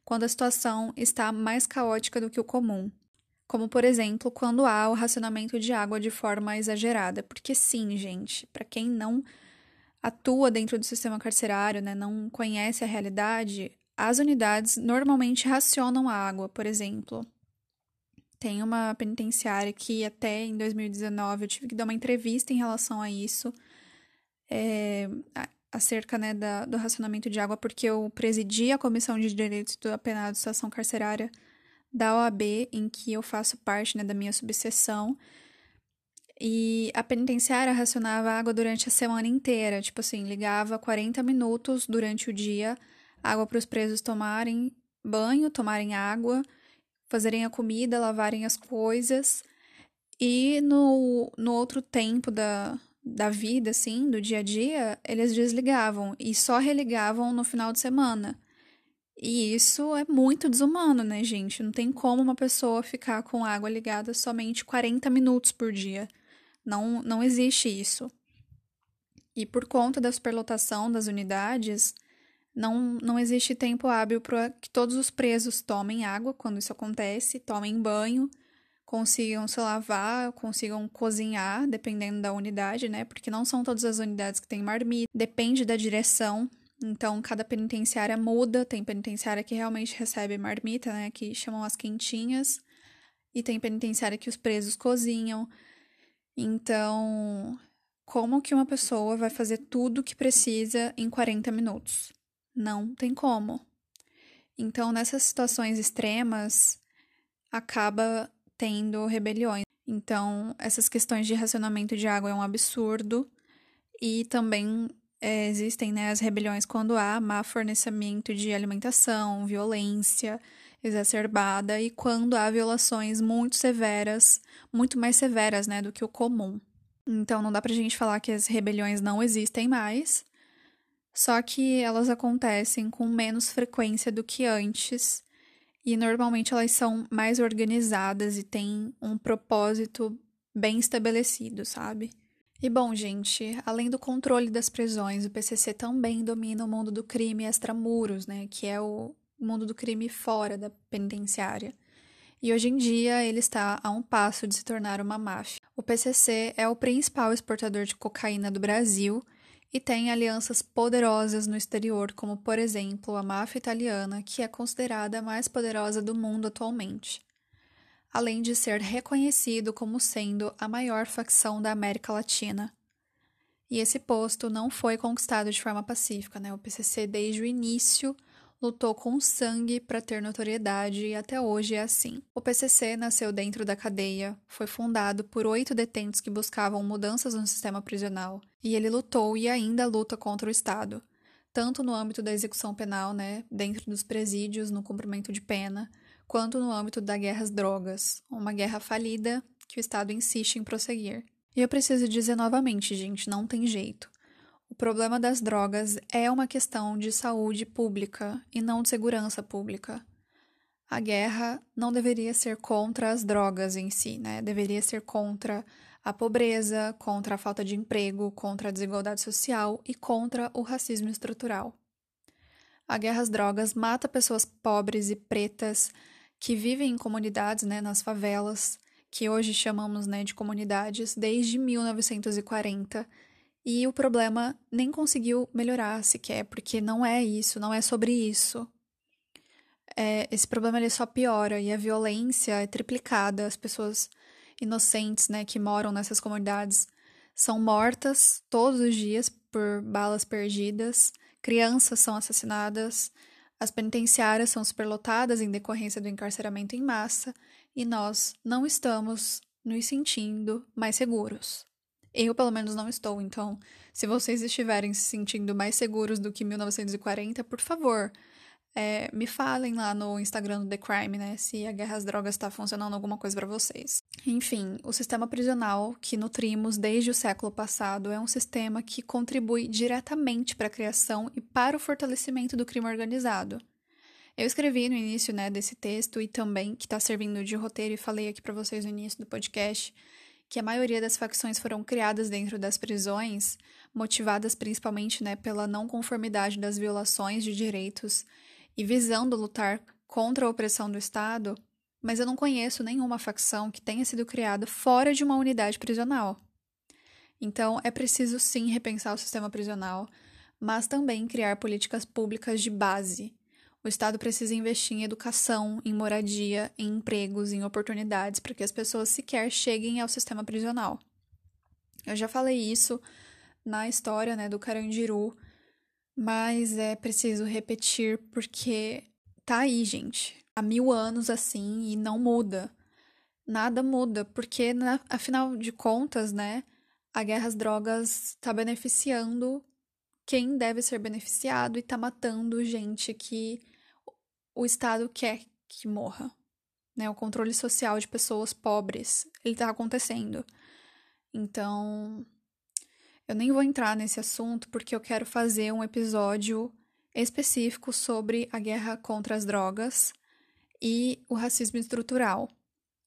quando 0.07 0.23
a 0.23 0.29
situação 0.29 0.91
está 0.97 1.31
mais 1.31 1.67
caótica 1.67 2.19
do 2.19 2.31
que 2.31 2.41
o 2.41 2.45
comum. 2.45 2.91
Como, 3.47 3.69
por 3.69 3.85
exemplo, 3.85 4.31
quando 4.31 4.65
há 4.65 4.89
o 4.89 4.95
racionamento 4.95 5.59
de 5.61 5.73
água 5.73 6.01
de 6.01 6.11
forma 6.11 6.57
exagerada. 6.57 7.23
Porque, 7.23 7.55
sim, 7.55 7.97
gente, 7.97 8.47
para 8.49 8.65
quem 8.65 8.89
não 8.89 9.23
atua 10.03 10.51
dentro 10.51 10.79
do 10.79 10.85
sistema 10.85 11.19
carcerário, 11.19 11.81
né, 11.81 11.95
não 11.95 12.29
conhece 12.31 12.85
a 12.85 12.87
realidade, 12.87 13.73
as 13.97 14.19
unidades 14.19 14.77
normalmente 14.77 15.49
racionam 15.49 16.09
a 16.09 16.15
água, 16.15 16.49
por 16.49 16.67
exemplo. 16.67 17.25
Tem 18.39 18.63
uma 18.63 18.95
penitenciária 18.95 19.73
que 19.73 20.05
até 20.05 20.45
em 20.45 20.57
2019 20.59 21.45
eu 21.45 21.49
tive 21.49 21.69
que 21.69 21.75
dar 21.75 21.85
uma 21.85 21.95
entrevista 21.95 22.53
em 22.53 22.57
relação 22.57 23.01
a 23.01 23.11
isso, 23.11 23.53
é, 24.51 25.09
acerca 25.73 26.19
né, 26.19 26.35
da, 26.35 26.67
do 26.67 26.77
racionamento 26.77 27.31
de 27.31 27.41
água, 27.41 27.57
porque 27.57 27.87
eu 27.87 28.11
presidi 28.15 28.73
a 28.73 28.79
Comissão 28.79 29.19
de 29.19 29.33
Direitos 29.35 29.77
do 29.77 29.91
Apenado 29.91 30.33
de 30.33 30.39
Situação 30.39 30.69
Carcerária 30.69 31.31
da 31.95 32.17
OAB, 32.17 32.43
em 32.73 32.89
que 32.89 33.13
eu 33.13 33.23
faço 33.23 33.57
parte 33.59 33.97
né, 33.97 34.03
da 34.03 34.13
minha 34.13 34.33
subseção. 34.33 35.17
E 36.41 36.91
a 36.93 37.05
penitenciária 37.05 37.73
racionava 37.73 38.33
água 38.33 38.53
durante 38.53 38.89
a 38.89 38.93
semana 38.93 39.29
inteira, 39.29 39.81
tipo 39.81 40.01
assim, 40.01 40.25
ligava 40.25 40.77
40 40.77 41.23
minutos 41.23 41.87
durante 41.87 42.29
o 42.29 42.33
dia, 42.33 42.77
água 43.23 43.47
para 43.47 43.59
os 43.59 43.65
presos 43.65 44.01
tomarem 44.01 44.73
banho, 45.05 45.49
tomarem 45.49 45.95
água, 45.95 46.43
fazerem 47.09 47.45
a 47.45 47.51
comida, 47.51 48.01
lavarem 48.01 48.45
as 48.45 48.57
coisas. 48.57 49.45
E 50.21 50.61
no, 50.63 51.33
no 51.39 51.53
outro 51.53 51.81
tempo 51.81 52.31
da, 52.33 52.77
da 53.05 53.31
vida, 53.31 53.71
assim, 53.71 54.11
do 54.11 54.21
dia 54.21 54.39
a 54.39 54.43
dia, 54.43 54.99
eles 55.07 55.33
desligavam 55.33 56.17
e 56.19 56.35
só 56.35 56.59
religavam 56.59 57.33
no 57.33 57.45
final 57.45 57.73
de 57.73 57.79
semana. 57.79 58.37
E 59.27 59.55
isso 59.55 59.97
é 59.97 60.05
muito 60.07 60.51
desumano, 60.51 61.03
né, 61.03 61.25
gente? 61.25 61.63
Não 61.63 61.73
tem 61.73 61.91
como 61.91 62.21
uma 62.21 62.35
pessoa 62.35 62.83
ficar 62.83 63.23
com 63.23 63.43
água 63.43 63.71
ligada 63.71 64.13
somente 64.13 64.67
40 64.67 65.09
minutos 65.09 65.51
por 65.51 65.73
dia. 65.73 66.07
Não, 66.63 67.01
não 67.01 67.23
existe 67.23 67.71
isso. 67.71 68.11
E 69.35 69.47
por 69.47 69.65
conta 69.65 69.99
da 69.99 70.13
superlotação 70.13 70.93
das 70.93 71.07
unidades, 71.07 71.95
não, 72.55 72.99
não 73.01 73.19
existe 73.19 73.55
tempo 73.55 73.89
hábil 73.89 74.21
para 74.21 74.51
que 74.51 74.69
todos 74.69 74.95
os 74.95 75.09
presos 75.09 75.63
tomem 75.63 76.05
água 76.05 76.35
quando 76.35 76.59
isso 76.59 76.71
acontece, 76.71 77.41
tomem 77.41 77.81
banho, 77.81 78.31
consigam 78.85 79.49
se 79.49 79.59
lavar, 79.59 80.33
consigam 80.33 80.87
cozinhar, 80.87 81.67
dependendo 81.67 82.21
da 82.21 82.31
unidade, 82.35 82.91
né? 82.91 83.07
Porque 83.07 83.31
não 83.31 83.47
são 83.47 83.65
todas 83.65 83.87
as 83.87 83.99
unidades 83.99 84.39
que 84.39 84.47
têm 84.47 84.63
marmita, 84.63 85.09
depende 85.15 85.65
da 85.65 85.77
direção. 85.77 86.47
Então, 86.83 87.21
cada 87.23 87.45
penitenciária 87.45 88.17
muda. 88.17 88.65
Tem 88.65 88.83
penitenciária 88.83 89.43
que 89.43 89.55
realmente 89.55 89.97
recebe 89.97 90.37
marmita, 90.37 90.93
né? 90.93 91.11
Que 91.11 91.35
chamam 91.35 91.65
as 91.65 91.77
quentinhas. 91.77 92.61
E 93.35 93.43
tem 93.43 93.59
penitenciária 93.59 94.19
que 94.19 94.29
os 94.29 94.37
presos 94.37 94.77
cozinham. 94.77 95.49
Então, 96.37 97.59
como 98.05 98.43
que 98.43 98.55
uma 98.55 98.67
pessoa 98.67 99.17
vai 99.17 99.31
fazer 99.31 99.59
tudo 99.59 100.01
o 100.01 100.05
que 100.05 100.15
precisa 100.15 100.93
em 100.97 101.09
40 101.09 101.51
minutos? 101.51 102.13
Não 102.55 102.95
tem 102.95 103.15
como. 103.15 103.65
Então, 104.57 104.93
nessas 104.93 105.23
situações 105.25 105.79
extremas, 105.79 106.79
acaba 107.51 108.31
tendo 108.57 109.07
rebeliões. 109.07 109.65
Então, 109.87 110.55
essas 110.59 110.89
questões 110.89 111.27
de 111.27 111.35
racionamento 111.35 111.97
de 111.97 112.07
água 112.07 112.31
é 112.31 112.35
um 112.35 112.43
absurdo. 112.43 113.31
E 114.01 114.25
também 114.27 114.89
é, 115.25 115.49
existem 115.49 115.91
né, 115.91 116.11
as 116.11 116.21
rebeliões 116.21 116.67
quando 116.67 116.99
há 116.99 117.19
má 117.19 117.43
fornecimento 117.43 118.35
de 118.35 118.53
alimentação, 118.53 119.47
violência 119.47 120.39
exacerbada 120.83 121.81
e 121.81 121.89
quando 121.89 122.35
há 122.35 122.51
violações 122.51 123.23
muito 123.23 123.57
severas, 123.57 124.43
muito 124.71 124.99
mais 124.99 125.17
severas, 125.17 125.67
né, 125.67 125.81
do 125.81 125.91
que 125.91 126.05
o 126.05 126.09
comum. 126.09 126.61
Então 127.07 127.41
não 127.41 127.51
dá 127.51 127.63
pra 127.63 127.73
gente 127.73 127.97
falar 127.97 128.21
que 128.21 128.33
as 128.33 128.47
rebeliões 128.47 129.01
não 129.01 129.23
existem 129.23 129.67
mais, 129.67 130.27
só 131.15 131.41
que 131.41 131.81
elas 131.81 132.11
acontecem 132.11 132.91
com 132.91 133.09
menos 133.09 133.51
frequência 133.51 134.13
do 134.13 134.23
que 134.23 134.45
antes 134.45 135.25
e 135.87 135.97
normalmente 135.97 136.53
elas 136.53 136.73
são 136.73 137.07
mais 137.11 137.39
organizadas 137.39 138.37
e 138.37 138.43
têm 138.43 138.93
um 139.01 139.17
propósito 139.17 140.19
bem 140.55 140.79
estabelecido, 140.79 141.65
sabe? 141.65 142.11
E 142.63 142.71
bom, 142.71 142.95
gente, 142.95 143.59
além 143.67 143.91
do 143.91 143.99
controle 143.99 144.49
das 144.49 144.69
prisões, 144.69 145.27
o 145.27 145.31
PCC 145.31 145.75
também 145.75 146.25
domina 146.25 146.65
o 146.65 146.69
mundo 146.69 146.91
do 146.91 147.05
crime 147.05 147.45
extramuros, 147.45 148.27
né, 148.27 148.47
que 148.49 148.67
é 148.67 148.81
o 148.81 149.15
mundo 149.39 149.67
do 149.67 149.75
crime 149.75 150.09
fora 150.09 150.57
da 150.57 150.71
penitenciária. 150.91 151.75
E 152.43 152.53
hoje 152.53 152.69
em 152.69 152.77
dia 152.77 153.25
ele 153.25 153.39
está 153.39 153.81
a 153.83 153.91
um 153.91 154.03
passo 154.03 154.47
de 154.47 154.55
se 154.55 154.65
tornar 154.65 155.01
uma 155.01 155.17
máfia. 155.17 155.61
O 155.75 155.83
PCC 155.83 156.53
é 156.57 156.69
o 156.69 156.77
principal 156.77 157.33
exportador 157.33 157.85
de 157.85 157.97
cocaína 157.97 158.51
do 158.51 158.61
Brasil 158.61 159.25
e 159.73 159.81
tem 159.81 160.11
alianças 160.11 160.61
poderosas 160.61 161.47
no 161.47 161.57
exterior, 161.57 162.13
como 162.13 162.37
por 162.37 162.59
exemplo 162.59 163.17
a 163.17 163.23
máfia 163.23 163.59
italiana, 163.59 164.23
que 164.23 164.43
é 164.43 164.47
considerada 164.47 165.19
a 165.19 165.23
mais 165.23 165.49
poderosa 165.49 166.03
do 166.03 166.15
mundo 166.15 166.47
atualmente. 166.47 167.24
Além 168.15 168.41
de 168.41 168.55
ser 168.55 168.81
reconhecido 168.81 169.73
como 169.73 169.99
sendo 169.99 170.55
a 170.57 170.69
maior 170.69 171.05
facção 171.05 171.61
da 171.61 171.73
América 171.73 172.13
Latina. 172.13 172.73
E 173.69 173.81
esse 173.81 173.99
posto 173.99 174.49
não 174.49 174.71
foi 174.71 174.97
conquistado 174.97 175.51
de 175.51 175.61
forma 175.61 175.83
pacífica, 175.83 176.39
né? 176.39 176.55
O 176.55 176.59
PCC 176.59 177.09
desde 177.09 177.43
o 177.43 177.45
início 177.45 178.17
lutou 178.63 178.95
com 178.95 179.21
sangue 179.21 179.81
para 179.81 180.01
ter 180.01 180.23
notoriedade 180.23 181.09
e 181.09 181.15
até 181.17 181.41
hoje 181.41 181.75
é 181.75 181.83
assim. 181.83 182.23
O 182.33 182.41
PCC 182.41 182.97
nasceu 182.97 183.33
dentro 183.33 183.65
da 183.65 183.75
cadeia, 183.75 184.39
foi 184.47 184.69
fundado 184.69 185.25
por 185.25 185.45
oito 185.45 185.75
detentos 185.75 186.21
que 186.21 186.31
buscavam 186.31 186.83
mudanças 186.85 187.35
no 187.35 187.47
sistema 187.49 187.83
prisional 187.83 188.41
e 188.63 188.77
ele 188.77 188.89
lutou 188.89 189.37
e 189.37 189.49
ainda 189.49 189.87
luta 189.87 190.17
contra 190.17 190.49
o 190.49 190.53
Estado, 190.53 191.03
tanto 191.53 191.83
no 191.83 191.93
âmbito 191.93 192.23
da 192.23 192.33
execução 192.33 192.75
penal, 192.75 193.13
né, 193.13 193.45
dentro 193.51 193.91
dos 193.91 194.05
presídios, 194.05 194.71
no 194.71 194.85
cumprimento 194.85 195.33
de 195.33 195.41
pena, 195.41 195.91
quanto 196.27 196.59
no 196.59 196.73
âmbito 196.73 197.01
da 197.01 197.17
guerra 197.17 197.43
às 197.43 197.51
drogas, 197.51 198.23
uma 198.31 198.53
guerra 198.53 198.81
falida 198.81 199.43
que 199.69 199.79
o 199.79 199.81
Estado 199.81 200.13
insiste 200.13 200.57
em 200.57 200.65
prosseguir. 200.65 201.25
E 201.57 201.61
eu 201.61 201.69
preciso 201.69 202.09
dizer 202.09 202.37
novamente, 202.37 202.95
gente, 202.95 203.29
não 203.29 203.47
tem 203.47 203.67
jeito. 203.67 204.11
O 204.69 204.75
problema 204.75 205.21
das 205.21 205.41
drogas 205.41 205.97
é 206.13 206.31
uma 206.31 206.47
questão 206.47 206.99
de 206.99 207.13
saúde 207.13 207.65
pública 207.65 208.43
e 208.53 208.61
não 208.61 208.83
de 208.83 208.89
segurança 208.89 209.43
pública. 209.43 210.05
A 210.91 211.01
guerra 211.01 211.63
não 211.77 211.93
deveria 211.93 212.35
ser 212.35 212.57
contra 212.57 213.11
as 213.11 213.25
drogas 213.25 213.77
em 213.77 213.91
si, 213.91 214.19
né? 214.19 214.43
Deveria 214.43 214.83
ser 214.83 215.01
contra 215.03 215.65
a 216.05 216.13
pobreza, 216.13 216.95
contra 216.99 217.37
a 217.37 217.39
falta 217.39 217.65
de 217.65 217.75
emprego, 217.75 218.31
contra 218.33 218.69
a 218.69 218.73
desigualdade 218.73 219.21
social 219.21 219.81
e 219.87 219.95
contra 219.95 220.51
o 220.53 220.63
racismo 220.63 221.09
estrutural. 221.09 221.75
A 222.87 222.99
guerra 222.99 223.23
às 223.23 223.31
drogas 223.31 223.75
mata 223.75 224.09
pessoas 224.09 224.45
pobres 224.45 225.09
e 225.09 225.17
pretas 225.17 225.91
que 226.45 226.55
vivem 226.55 226.91
em 226.91 226.99
comunidades, 226.99 227.65
né, 227.65 227.81
nas 227.81 228.03
favelas, 228.03 228.79
que 229.11 229.31
hoje 229.31 229.55
chamamos 229.55 230.07
né, 230.07 230.23
de 230.23 230.35
comunidades, 230.35 231.15
desde 231.15 231.57
1940 231.57 233.09
e 233.65 233.87
o 233.87 233.93
problema 233.95 234.55
nem 234.71 234.91
conseguiu 234.91 235.49
melhorar 235.55 236.05
sequer, 236.05 236.45
porque 236.45 236.83
não 236.83 237.05
é 237.05 237.25
isso, 237.25 237.59
não 237.59 237.73
é 237.73 237.81
sobre 237.81 238.13
isso. 238.13 238.69
É, 239.97 240.29
esse 240.31 240.47
problema 240.47 240.77
ele 240.77 240.91
só 240.91 241.07
piora 241.07 241.59
e 241.59 241.73
a 241.73 241.79
violência 241.79 242.53
é 242.61 242.67
triplicada. 242.67 243.47
As 243.47 243.57
pessoas 243.57 244.11
inocentes 244.61 245.31
né, 245.31 245.47
que 245.47 245.59
moram 245.59 245.93
nessas 245.93 246.21
comunidades 246.21 246.87
são 247.35 247.59
mortas 247.59 248.43
todos 248.51 248.81
os 248.81 248.95
dias 248.95 249.31
por 249.51 249.81
balas 249.81 250.27
perdidas, 250.27 251.11
crianças 251.41 252.01
são 252.01 252.15
assassinadas, 252.15 253.11
as 253.65 253.71
penitenciárias 253.71 254.51
são 254.51 254.63
superlotadas 254.63 255.41
em 255.41 255.51
decorrência 255.51 256.01
do 256.01 256.09
encarceramento 256.09 256.77
em 256.77 256.83
massa 256.83 257.35
e 257.75 257.85
nós 257.85 258.35
não 258.45 258.67
estamos 258.67 259.41
nos 259.65 259.87
sentindo 259.87 260.65
mais 260.77 260.97
seguros. 260.97 261.67
Eu, 262.13 262.35
pelo 262.35 262.51
menos, 262.51 262.75
não 262.75 262.89
estou. 262.89 263.21
Então, 263.21 263.59
se 263.93 264.07
vocês 264.07 264.43
estiverem 264.43 264.93
se 264.93 265.01
sentindo 265.01 265.55
mais 265.55 265.75
seguros 265.75 266.19
do 266.19 266.31
que 266.31 266.45
1940, 266.45 267.43
por 267.43 267.61
favor, 267.61 268.13
é, 268.75 269.09
me 269.13 269.27
falem 269.27 269.75
lá 269.75 269.95
no 269.95 270.19
Instagram 270.19 270.63
do 270.63 270.69
The 270.69 270.77
Crime, 270.77 271.17
né? 271.17 271.37
Se 271.37 271.67
a 271.67 271.73
guerra 271.73 271.97
às 271.97 272.05
drogas 272.05 272.35
está 272.35 272.51
funcionando 272.51 272.95
alguma 272.95 273.17
coisa 273.17 273.37
para 273.37 273.47
vocês. 273.47 274.03
Enfim, 274.27 274.79
o 274.83 274.93
sistema 274.93 275.29
prisional 275.29 275.95
que 276.01 276.17
nutrimos 276.17 276.77
desde 276.77 277.11
o 277.11 277.15
século 277.15 277.53
passado 277.53 278.11
é 278.11 278.19
um 278.19 278.27
sistema 278.27 278.83
que 278.83 279.01
contribui 279.01 279.69
diretamente 279.69 280.57
para 280.57 280.67
a 280.67 280.71
criação 280.71 281.31
e 281.37 281.41
para 281.41 281.77
o 281.77 281.81
fortalecimento 281.81 282.57
do 282.57 282.67
crime 282.67 282.89
organizado. 282.89 283.61
Eu 284.37 284.47
escrevi 284.47 284.89
no 284.89 284.97
início 284.97 285.33
né, 285.33 285.49
desse 285.49 285.77
texto 285.77 286.21
e 286.21 286.27
também 286.27 286.75
que 286.75 286.87
está 286.87 286.99
servindo 286.99 287.45
de 287.45 287.55
roteiro 287.55 287.95
e 287.95 287.97
falei 287.97 288.29
aqui 288.29 288.43
para 288.43 288.53
vocês 288.53 288.85
no 288.85 288.91
início 288.91 289.21
do 289.21 289.27
podcast 289.27 289.95
que 290.49 290.59
a 290.59 290.63
maioria 290.63 291.01
das 291.01 291.17
facções 291.17 291.59
foram 291.59 291.83
criadas 291.83 292.29
dentro 292.29 292.59
das 292.59 292.77
prisões, 292.77 293.57
motivadas 293.95 294.55
principalmente 294.55 295.23
né, 295.23 295.37
pela 295.37 295.67
não 295.67 295.87
conformidade 295.87 296.59
das 296.59 296.77
violações 296.77 297.43
de 297.43 297.55
direitos 297.55 298.27
e 298.77 298.85
visando 298.85 299.37
lutar 299.37 299.81
contra 300.07 300.47
a 300.47 300.49
opressão 300.49 300.91
do 300.91 300.99
Estado, 300.99 301.57
mas 302.03 302.21
eu 302.21 302.27
não 302.27 302.37
conheço 302.37 302.85
nenhuma 302.85 303.19
facção 303.19 303.71
que 303.71 303.81
tenha 303.81 304.05
sido 304.05 304.27
criada 304.27 304.67
fora 304.67 305.15
de 305.15 305.25
uma 305.25 305.37
unidade 305.37 305.79
prisional. 305.79 306.41
Então, 307.41 307.81
é 307.83 307.91
preciso 307.91 308.39
sim 308.39 308.71
repensar 308.71 309.15
o 309.15 309.19
sistema 309.19 309.51
prisional, 309.51 310.09
mas 310.61 310.87
também 310.87 311.27
criar 311.27 311.57
políticas 311.57 312.05
públicas 312.05 312.63
de 312.63 312.71
base. 312.71 313.35
O 313.83 313.89
Estado 313.89 314.19
precisa 314.19 314.55
investir 314.55 314.97
em 314.97 315.05
educação, 315.05 315.81
em 315.85 315.93
moradia, 315.93 316.73
em 316.79 316.89
empregos, 316.89 317.53
em 317.53 317.65
oportunidades 317.65 318.41
para 318.41 318.55
que 318.55 318.65
as 318.65 318.73
pessoas 318.73 319.11
sequer 319.11 319.51
cheguem 319.51 320.01
ao 320.01 320.09
sistema 320.09 320.43
prisional. 320.43 320.99
Eu 322.07 322.17
já 322.17 322.29
falei 322.29 322.59
isso 322.59 323.01
na 323.65 323.89
história 323.89 324.37
né, 324.37 324.49
do 324.49 324.59
Carandiru, 324.59 325.37
mas 326.17 326.77
é 326.79 326.95
preciso 326.95 327.45
repetir 327.45 328.19
porque 328.33 329.05
tá 329.45 329.61
aí, 329.61 329.85
gente. 329.85 330.45
Há 330.55 330.63
mil 330.63 330.93
anos 330.93 331.29
assim 331.29 331.91
e 331.91 331.97
não 331.97 332.19
muda. 332.19 332.73
Nada 333.47 333.83
muda, 333.83 334.25
porque, 334.25 334.73
na, 334.73 335.01
afinal 335.09 335.57
de 335.57 335.71
contas, 335.71 336.33
né, 336.33 336.65
a 337.13 337.23
guerra 337.23 337.49
às 337.49 337.55
drogas 337.55 338.31
está 338.31 338.53
beneficiando 338.53 339.63
quem 340.27 340.57
deve 340.57 340.81
ser 340.81 340.99
beneficiado 340.99 341.77
e 341.77 341.81
está 341.81 341.99
matando 341.99 342.65
gente 342.65 343.13
que 343.13 343.61
o 344.55 344.65
Estado 344.65 345.09
quer 345.09 345.43
que 345.69 345.87
morra. 345.87 346.31
Né? 346.97 347.11
O 347.11 347.15
controle 347.15 347.53
social 347.53 347.99
de 347.99 348.09
pessoas 348.09 348.53
pobres, 348.53 349.27
ele 349.45 349.55
está 349.55 349.69
acontecendo. 349.69 350.45
Então, 351.33 352.25
eu 353.27 353.35
nem 353.35 353.51
vou 353.51 353.63
entrar 353.63 353.97
nesse 353.97 354.21
assunto 354.21 354.69
porque 354.69 354.95
eu 354.95 355.01
quero 355.01 355.25
fazer 355.25 355.73
um 355.73 355.83
episódio 355.83 356.73
específico 357.15 357.93
sobre 357.93 358.49
a 358.53 358.59
guerra 358.59 358.97
contra 358.97 359.35
as 359.35 359.45
drogas 359.45 360.13
e 360.81 361.23
o 361.29 361.35
racismo 361.35 361.79
estrutural. 361.79 362.49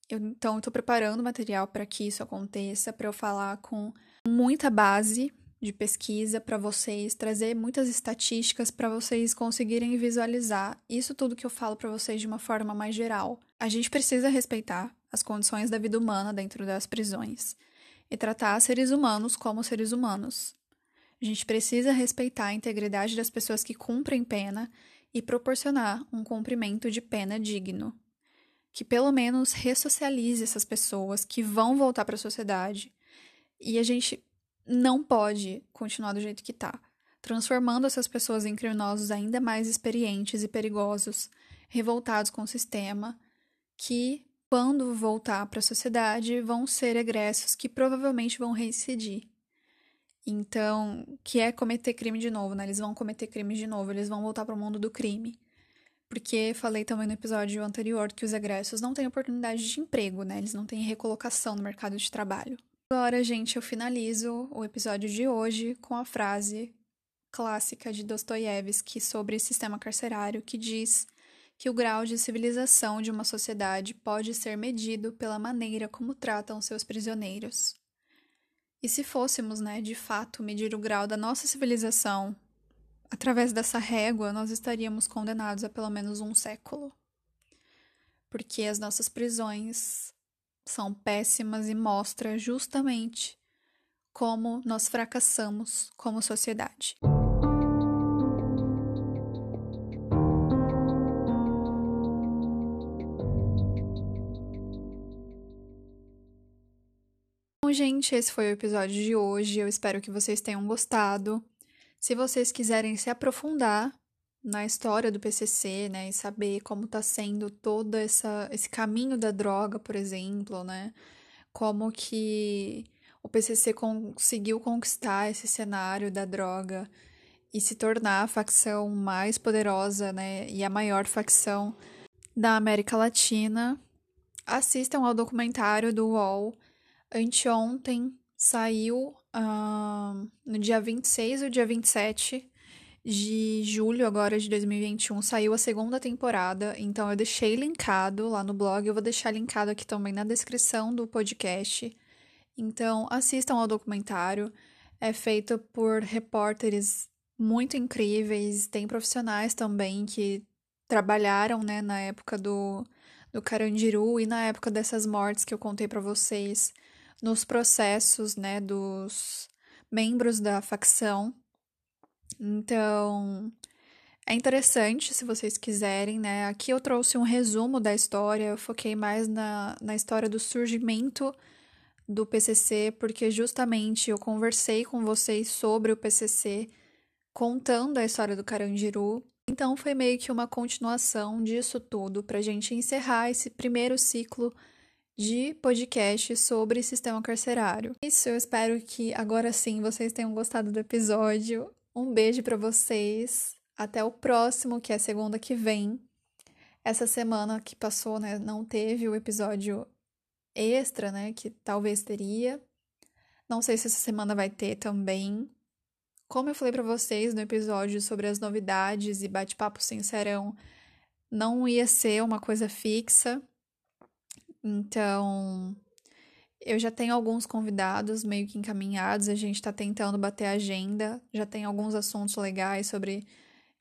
Eu, 0.10 0.20
então, 0.20 0.58
estou 0.58 0.72
preparando 0.72 1.22
material 1.22 1.68
para 1.68 1.86
que 1.86 2.08
isso 2.08 2.24
aconteça, 2.24 2.94
para 2.94 3.08
eu 3.08 3.14
falar 3.14 3.58
com 3.58 3.94
muita 4.28 4.70
base 4.70 5.32
de 5.62 5.74
pesquisa 5.74 6.40
para 6.40 6.58
vocês, 6.58 7.14
trazer 7.14 7.56
muitas 7.56 7.90
estatísticas 7.90 8.72
para 8.72 8.90
vocês 8.90 9.34
conseguirem 9.34 9.98
visualizar 9.98 10.80
isso 10.88 11.14
tudo 11.14 11.36
que 11.36 11.46
eu 11.46 11.50
falo 11.50 11.76
para 11.76 11.90
vocês 11.90 12.22
de 12.22 12.28
uma 12.28 12.40
forma 12.40 12.74
mais 12.74 12.96
geral. 12.96 13.40
A 13.60 13.68
gente 13.68 13.90
precisa 13.90 14.30
respeitar 14.30 14.96
as 15.12 15.22
condições 15.22 15.70
da 15.70 15.78
vida 15.78 15.98
humana 15.98 16.34
dentro 16.34 16.66
das 16.66 16.86
prisões 16.86 17.56
e 18.10 18.18
tratar 18.18 18.60
seres 18.60 18.92
humanos 18.92 19.36
como 19.36 19.64
seres 19.64 19.92
humanos. 19.92 20.56
A 21.22 21.26
gente 21.26 21.46
precisa 21.46 21.92
respeitar 21.92 22.48
a 22.48 22.54
integridade 22.54 23.16
das 23.16 23.30
pessoas 23.30 23.64
que 23.64 23.74
cumprem 23.74 24.24
pena 24.24 24.72
e 25.14 25.22
proporcionar 25.22 26.06
um 26.14 26.24
cumprimento 26.24 26.92
de 26.92 27.02
pena 27.02 27.40
digno, 27.40 27.98
que 28.72 28.86
pelo 28.86 29.12
menos 29.12 29.54
ressocialize 29.54 30.44
essas 30.44 30.64
pessoas 30.64 31.26
que 31.26 31.42
vão 31.42 31.76
voltar 31.76 32.06
para 32.06 32.16
a 32.16 32.20
sociedade. 32.20 32.94
E 33.60 33.80
a 33.80 33.84
gente 33.84 34.24
não 34.66 35.04
pode 35.04 35.64
continuar 35.74 36.14
do 36.14 36.22
jeito 36.22 36.44
que 36.44 36.52
está, 36.52 36.80
transformando 37.20 37.88
essas 37.88 38.08
pessoas 38.08 38.46
em 38.46 38.56
criminosos 38.56 39.10
ainda 39.10 39.40
mais 39.40 39.68
experientes 39.68 40.44
e 40.44 40.48
perigosos, 40.48 41.32
revoltados 41.68 42.30
com 42.30 42.44
o 42.44 42.48
sistema, 42.48 43.20
que 43.76 44.27
quando 44.50 44.94
voltar 44.94 45.46
para 45.48 45.60
a 45.60 45.62
sociedade 45.62 46.42
vão 46.42 46.66
ser 46.66 46.96
egressos 46.96 47.56
que 47.56 47.68
provavelmente 47.68 48.40
vão 48.40 48.52
reincidir. 48.52 49.28
Então, 50.26 51.06
que 51.24 51.40
é 51.40 51.52
cometer 51.52 51.94
crime 51.94 52.20
de 52.20 52.30
novo, 52.30 52.54
né? 52.54 52.66
Eles 52.66 52.80
vão 52.80 52.94
cometer 52.94 53.28
crime 53.28 53.56
de 53.56 53.66
novo, 53.66 53.92
eles 53.92 54.10
vão 54.10 54.22
voltar 54.22 54.46
para 54.46 54.56
o 54.56 54.58
mundo 54.58 54.78
do 54.78 54.92
crime. 54.92 55.40
Porque 56.10 56.54
falei 56.54 56.86
também 56.86 57.08
no 57.08 57.14
episódio 57.14 57.64
anterior 57.64 58.12
que 58.12 58.26
os 58.26 58.34
egressos 58.34 58.80
não 58.80 58.94
têm 58.94 59.08
oportunidade 59.08 59.70
de 59.70 59.80
emprego, 59.80 60.24
né? 60.24 60.38
Eles 60.38 60.54
não 60.54 60.66
têm 60.66 60.82
recolocação 60.82 61.56
no 61.56 61.64
mercado 61.64 61.98
de 61.98 62.12
trabalho. 62.12 62.58
Agora, 62.90 63.24
gente, 63.24 63.58
eu 63.58 63.62
finalizo 63.62 64.48
o 64.52 64.64
episódio 64.64 65.10
de 65.10 65.28
hoje 65.28 65.76
com 65.82 65.96
a 65.96 66.06
frase 66.06 66.74
clássica 67.30 67.92
de 67.92 68.04
Dostoiévski 68.04 69.02
sobre 69.02 69.40
sistema 69.40 69.78
carcerário 69.78 70.42
que 70.42 70.58
diz 70.58 71.06
que 71.58 71.70
o 71.70 71.74
grau 71.74 72.06
de 72.06 72.18
civilização 72.18 73.02
de 73.02 73.10
uma 73.10 73.24
sociedade 73.24 73.94
pode 73.94 74.34
ser 74.34 74.56
medido 74.56 75.12
pela 75.12 75.40
maneira 75.40 75.90
como 75.90 76.14
tratam 76.14 76.62
seus 76.62 76.84
prisioneiros. 76.84 77.76
E 78.82 78.88
se 78.88 79.04
fôssemos, 79.04 79.60
né, 79.60 79.82
de 79.82 79.96
fato, 79.96 80.44
medir 80.44 80.76
o 80.76 80.80
grau 80.80 81.08
da 81.08 81.18
nossa 81.18 81.48
civilização 81.48 82.36
através 83.10 83.52
dessa 83.52 83.80
régua, 83.80 84.32
nós 84.32 84.52
estaríamos 84.52 85.08
condenados 85.08 85.64
a 85.64 85.70
pelo 85.70 85.90
menos 85.90 86.22
um 86.22 86.36
século. 86.36 86.94
Porque 88.30 88.64
as 88.64 88.78
nossas 88.78 89.10
prisões 89.10 90.14
são 90.66 90.94
péssimas 90.94 91.68
e 91.70 91.74
mostra 91.74 92.38
justamente 92.38 93.40
como 94.14 94.62
nós 94.66 94.88
fracassamos 94.88 95.90
como 95.96 96.22
sociedade. 96.22 96.96
Gente, 107.78 108.16
esse 108.16 108.32
foi 108.32 108.46
o 108.50 108.54
episódio 108.54 108.96
de 108.96 109.16
hoje. 109.16 109.60
Eu 109.60 109.68
espero 109.68 110.02
que 110.02 110.10
vocês 110.10 110.42
tenham 110.42 110.66
gostado. 110.66 111.44
Se 112.00 112.16
vocês 112.16 112.52
quiserem 112.52 112.98
se 112.98 113.08
aprofundar 113.08 113.94
na 114.44 114.66
história 114.66 115.12
do 115.12 115.20
PCC, 115.20 115.88
né, 115.88 116.10
e 116.10 116.14
saber 116.14 116.62
como 116.62 116.86
está 116.86 117.04
sendo 117.04 117.52
todo 117.52 117.94
essa, 117.94 118.50
esse 118.52 118.68
caminho 118.68 119.16
da 119.16 119.30
droga, 119.30 119.78
por 119.78 119.96
exemplo, 119.96 120.64
né, 120.64 120.92
como 121.54 121.92
que 121.92 122.86
o 123.22 123.30
PCC 123.30 123.74
conseguiu 123.74 124.60
conquistar 124.60 125.30
esse 125.30 125.48
cenário 125.48 126.12
da 126.12 126.26
droga 126.26 126.90
e 127.54 127.62
se 127.62 127.76
tornar 127.76 128.24
a 128.24 128.28
facção 128.28 128.90
mais 128.90 129.38
poderosa, 129.38 130.12
né, 130.12 130.50
e 130.50 130.64
a 130.64 130.70
maior 130.70 131.06
facção 131.06 131.76
da 132.36 132.56
América 132.56 132.98
Latina, 132.98 133.80
assistam 134.48 135.06
ao 135.06 135.14
documentário 135.14 135.94
do 135.94 136.08
UOL 136.08 136.58
Anteontem 137.14 138.14
saiu 138.36 139.16
uh, 139.36 140.32
no 140.46 140.60
dia 140.60 140.80
26 140.80 141.44
ou 141.44 141.50
dia 141.50 141.66
27 141.66 142.52
de 143.04 143.64
julho 143.64 144.06
agora 144.06 144.38
de 144.38 144.50
2021 144.50 145.22
saiu 145.22 145.54
a 145.54 145.58
segunda 145.58 145.98
temporada, 145.98 146.76
então 146.78 147.10
eu 147.10 147.16
deixei 147.16 147.56
linkado 147.56 148.28
lá 148.28 148.44
no 148.44 148.54
blog, 148.54 148.86
eu 148.86 148.94
vou 148.94 149.02
deixar 149.02 149.32
linkado 149.32 149.72
aqui 149.72 149.88
também 149.88 150.12
na 150.12 150.26
descrição 150.26 150.94
do 150.94 151.08
podcast. 151.08 151.96
Então 152.58 153.08
assistam 153.10 153.56
ao 153.56 153.68
documentário, 153.68 154.52
é 155.00 155.14
feito 155.14 155.58
por 155.72 156.02
repórteres 156.02 157.08
muito 157.40 157.78
incríveis, 157.78 158.68
tem 158.68 158.86
profissionais 158.86 159.54
também 159.54 160.06
que 160.06 160.44
trabalharam, 160.88 161.64
né, 161.64 161.82
na 161.82 162.00
época 162.02 162.38
do 162.38 162.84
do 163.32 163.42
Carandiru 163.42 164.20
e 164.20 164.26
na 164.26 164.46
época 164.46 164.72
dessas 164.72 165.06
mortes 165.06 165.46
que 165.46 165.54
eu 165.54 165.60
contei 165.60 165.88
para 165.88 166.00
vocês 166.00 166.74
nos 167.22 167.44
processos, 167.44 168.36
né, 168.36 168.60
dos 168.60 169.50
membros 169.92 170.40
da 170.40 170.62
facção. 170.62 171.34
Então, 172.40 173.52
é 174.28 174.34
interessante 174.34 175.14
se 175.14 175.26
vocês 175.26 175.58
quiserem, 175.58 176.20
né? 176.20 176.46
Aqui 176.48 176.72
eu 176.72 176.82
trouxe 176.82 177.18
um 177.18 177.24
resumo 177.24 177.80
da 177.80 177.94
história, 177.94 178.46
eu 178.46 178.58
foquei 178.58 178.96
mais 178.96 179.28
na, 179.28 179.76
na 179.82 179.96
história 179.96 180.30
do 180.30 180.40
surgimento 180.40 181.34
do 182.08 182.26
PCC, 182.26 182.94
porque 183.00 183.32
justamente 183.32 184.10
eu 184.12 184.18
conversei 184.18 184.86
com 184.86 185.04
vocês 185.04 185.50
sobre 185.50 185.92
o 185.92 185.98
PCC, 185.98 186.70
contando 187.34 187.98
a 187.98 188.06
história 188.06 188.36
do 188.36 188.44
Carandiru. 188.44 189.24
Então, 189.50 189.78
foi 189.78 189.94
meio 189.94 190.20
que 190.20 190.32
uma 190.32 190.48
continuação 190.48 191.42
disso 191.42 191.80
tudo, 191.80 192.22
para 192.22 192.40
a 192.40 192.42
gente 192.42 192.76
encerrar 192.76 193.30
esse 193.30 193.50
primeiro 193.50 193.98
ciclo 193.98 194.54
de 195.18 195.56
podcast 195.56 196.38
sobre 196.38 196.84
sistema 196.84 197.20
carcerário. 197.24 197.96
Isso, 198.04 198.30
eu 198.30 198.38
espero 198.38 198.80
que 198.80 199.14
agora 199.16 199.52
sim 199.52 199.82
vocês 199.82 200.14
tenham 200.14 200.32
gostado 200.34 200.72
do 200.72 200.80
episódio. 200.80 201.74
Um 201.96 202.14
beijo 202.14 202.44
para 202.44 202.56
vocês. 202.56 203.56
Até 203.76 204.04
o 204.04 204.12
próximo, 204.12 204.80
que 204.80 204.94
é 204.94 204.98
segunda 205.00 205.40
que 205.40 205.56
vem. 205.56 206.00
Essa 206.84 207.08
semana 207.08 207.60
que 207.60 207.76
passou, 207.76 208.20
né, 208.20 208.38
não 208.38 208.64
teve 208.64 209.10
o 209.10 209.16
episódio 209.16 209.88
extra, 210.54 211.12
né, 211.12 211.34
que 211.34 211.50
talvez 211.50 212.04
teria. 212.04 212.62
Não 213.50 213.62
sei 213.62 213.76
se 213.76 213.88
essa 213.88 214.00
semana 214.00 214.36
vai 214.36 214.50
ter 214.52 214.76
também. 214.76 215.50
Como 216.28 216.50
eu 216.50 216.56
falei 216.56 216.72
para 216.72 216.84
vocês 216.84 217.34
no 217.34 217.42
episódio 217.42 218.00
sobre 218.02 218.28
as 218.28 218.40
novidades 218.40 219.24
e 219.24 219.28
bate-papo 219.28 219.82
sincerão, 219.82 220.56
não 221.32 221.68
ia 221.68 221.88
ser 221.88 222.24
uma 222.24 222.40
coisa 222.40 222.70
fixa. 222.70 223.42
Então, 224.64 225.76
Eu 226.62 226.80
já 226.80 226.92
tenho 226.92 227.14
alguns 227.14 227.46
convidados 227.46 228.24
meio 228.24 228.48
que 228.48 228.58
encaminhados, 228.60 229.30
a 229.30 229.36
gente 229.36 229.56
está 229.56 229.72
tentando 229.74 230.18
bater 230.18 230.46
a 230.46 230.52
agenda, 230.54 231.22
já 231.34 231.46
tem 231.46 231.66
alguns 231.66 231.96
assuntos 231.96 232.36
legais 232.36 232.88
sobre 232.88 233.26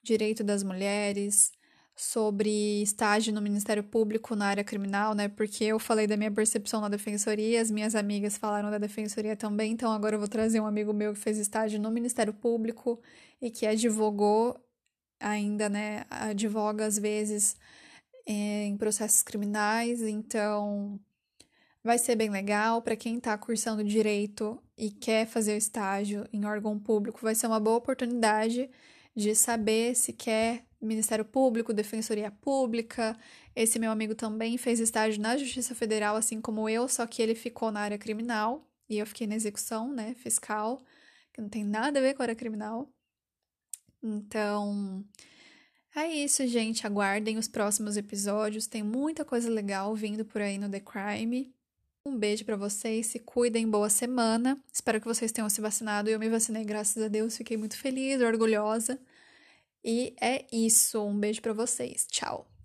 direito 0.03 0.45
das 0.45 0.63
mulheres, 0.63 1.53
sobre 1.97 2.83
estágio 2.83 3.35
no 3.35 3.43
Ministério 3.43 3.85
Público 3.85 4.37
na 4.37 4.47
área 4.49 4.65
criminal, 4.65 5.15
né? 5.15 5.29
Porque 5.29 5.65
eu 5.65 5.79
falei 5.81 6.07
da 6.07 6.17
minha 6.17 6.31
percepção 6.33 6.81
na 6.81 6.89
defensoria, 6.89 7.61
as 7.63 7.71
minhas 7.71 7.95
amigas 7.95 8.39
falaram 8.39 8.71
da 8.71 8.79
defensoria 8.79 9.37
também, 9.37 9.73
então 9.73 9.93
agora 9.93 10.17
eu 10.17 10.21
vou 10.21 10.29
trazer 10.29 10.61
um 10.61 10.67
amigo 10.67 10.93
meu 10.93 11.15
que 11.15 11.21
fez 11.21 11.39
estágio 11.39 11.81
no 11.81 11.91
Ministério 11.91 12.35
Público 12.35 13.01
e 13.41 13.51
que 13.51 13.67
advogou 13.67 14.59
ainda, 15.21 15.69
né? 15.69 16.05
Advoga 16.11 16.87
às 16.87 16.99
vezes 16.99 17.57
em 18.27 18.77
processos 18.77 19.23
criminais, 19.23 20.03
então 20.03 20.99
vai 21.83 21.99
ser 21.99 22.17
bem 22.17 22.29
legal 22.29 22.83
para 22.83 22.97
quem 22.97 23.19
está 23.19 23.39
cursando 23.39 23.85
direito 23.85 24.61
e 24.77 24.91
quer 24.91 25.27
fazer 25.27 25.55
o 25.55 25.57
estágio 25.59 26.27
em 26.33 26.45
órgão 26.45 26.79
público, 26.79 27.21
vai 27.23 27.35
ser 27.35 27.47
uma 27.47 27.61
boa 27.61 27.77
oportunidade 27.77 28.69
de 29.15 29.35
saber 29.35 29.95
se 29.95 30.13
quer 30.13 30.67
Ministério 30.81 31.25
Público, 31.25 31.73
Defensoria 31.73 32.31
Pública. 32.31 33.17
Esse 33.55 33.79
meu 33.79 33.91
amigo 33.91 34.15
também 34.15 34.59
fez 34.59 34.79
estágio 34.79 35.23
na 35.23 35.37
Justiça 35.37 35.75
Federal, 35.75 36.17
assim 36.17 36.41
como 36.41 36.69
eu, 36.69 36.89
só 36.89 37.07
que 37.07 37.23
ele 37.23 37.35
ficou 37.35 37.71
na 37.71 37.81
área 37.81 37.99
criminal 37.99 38.69
e 38.89 38.99
eu 38.99 39.07
fiquei 39.07 39.27
na 39.27 39.35
execução, 39.35 39.93
né, 39.93 40.15
fiscal, 40.15 40.83
que 41.33 41.41
não 41.41 41.49
tem 41.49 41.65
nada 41.65 41.99
a 41.99 42.03
ver 42.03 42.15
com 42.15 42.23
a 42.23 42.25
área 42.25 42.37
criminal. 42.37 42.89
Então, 44.03 45.05
é 45.97 46.13
isso, 46.13 46.47
gente. 46.47 46.87
Aguardem 46.87 47.39
os 47.39 47.49
próximos 47.49 47.97
episódios. 47.97 48.67
Tem 48.67 48.83
muita 48.83 49.25
coisa 49.25 49.49
legal 49.49 49.95
vindo 49.95 50.25
por 50.25 50.41
aí 50.41 50.59
no 50.59 50.71
The 50.71 50.81
Crime. 50.81 51.55
Um 52.07 52.17
beijo 52.17 52.45
para 52.45 52.57
vocês, 52.57 53.07
se 53.07 53.19
cuidem, 53.19 53.69
boa 53.69 53.91
semana. 53.91 54.57
Espero 54.73 55.01
que 55.01 55.09
vocês 55.09 55.33
tenham 55.33 55.49
se 55.49 55.61
vacinado. 55.61 56.09
Eu 56.09 56.21
me 56.21 56.29
vacinei, 56.29 56.65
graças 56.65 57.03
a 57.03 57.09
Deus, 57.09 57.37
fiquei 57.37 57.57
muito 57.57 57.77
feliz, 57.77 58.21
orgulhosa. 58.21 59.01
E 59.85 60.15
é 60.21 60.47
isso. 60.53 61.03
Um 61.03 61.19
beijo 61.19 61.43
para 61.43 61.53
vocês. 61.53 62.07
Tchau. 62.09 62.56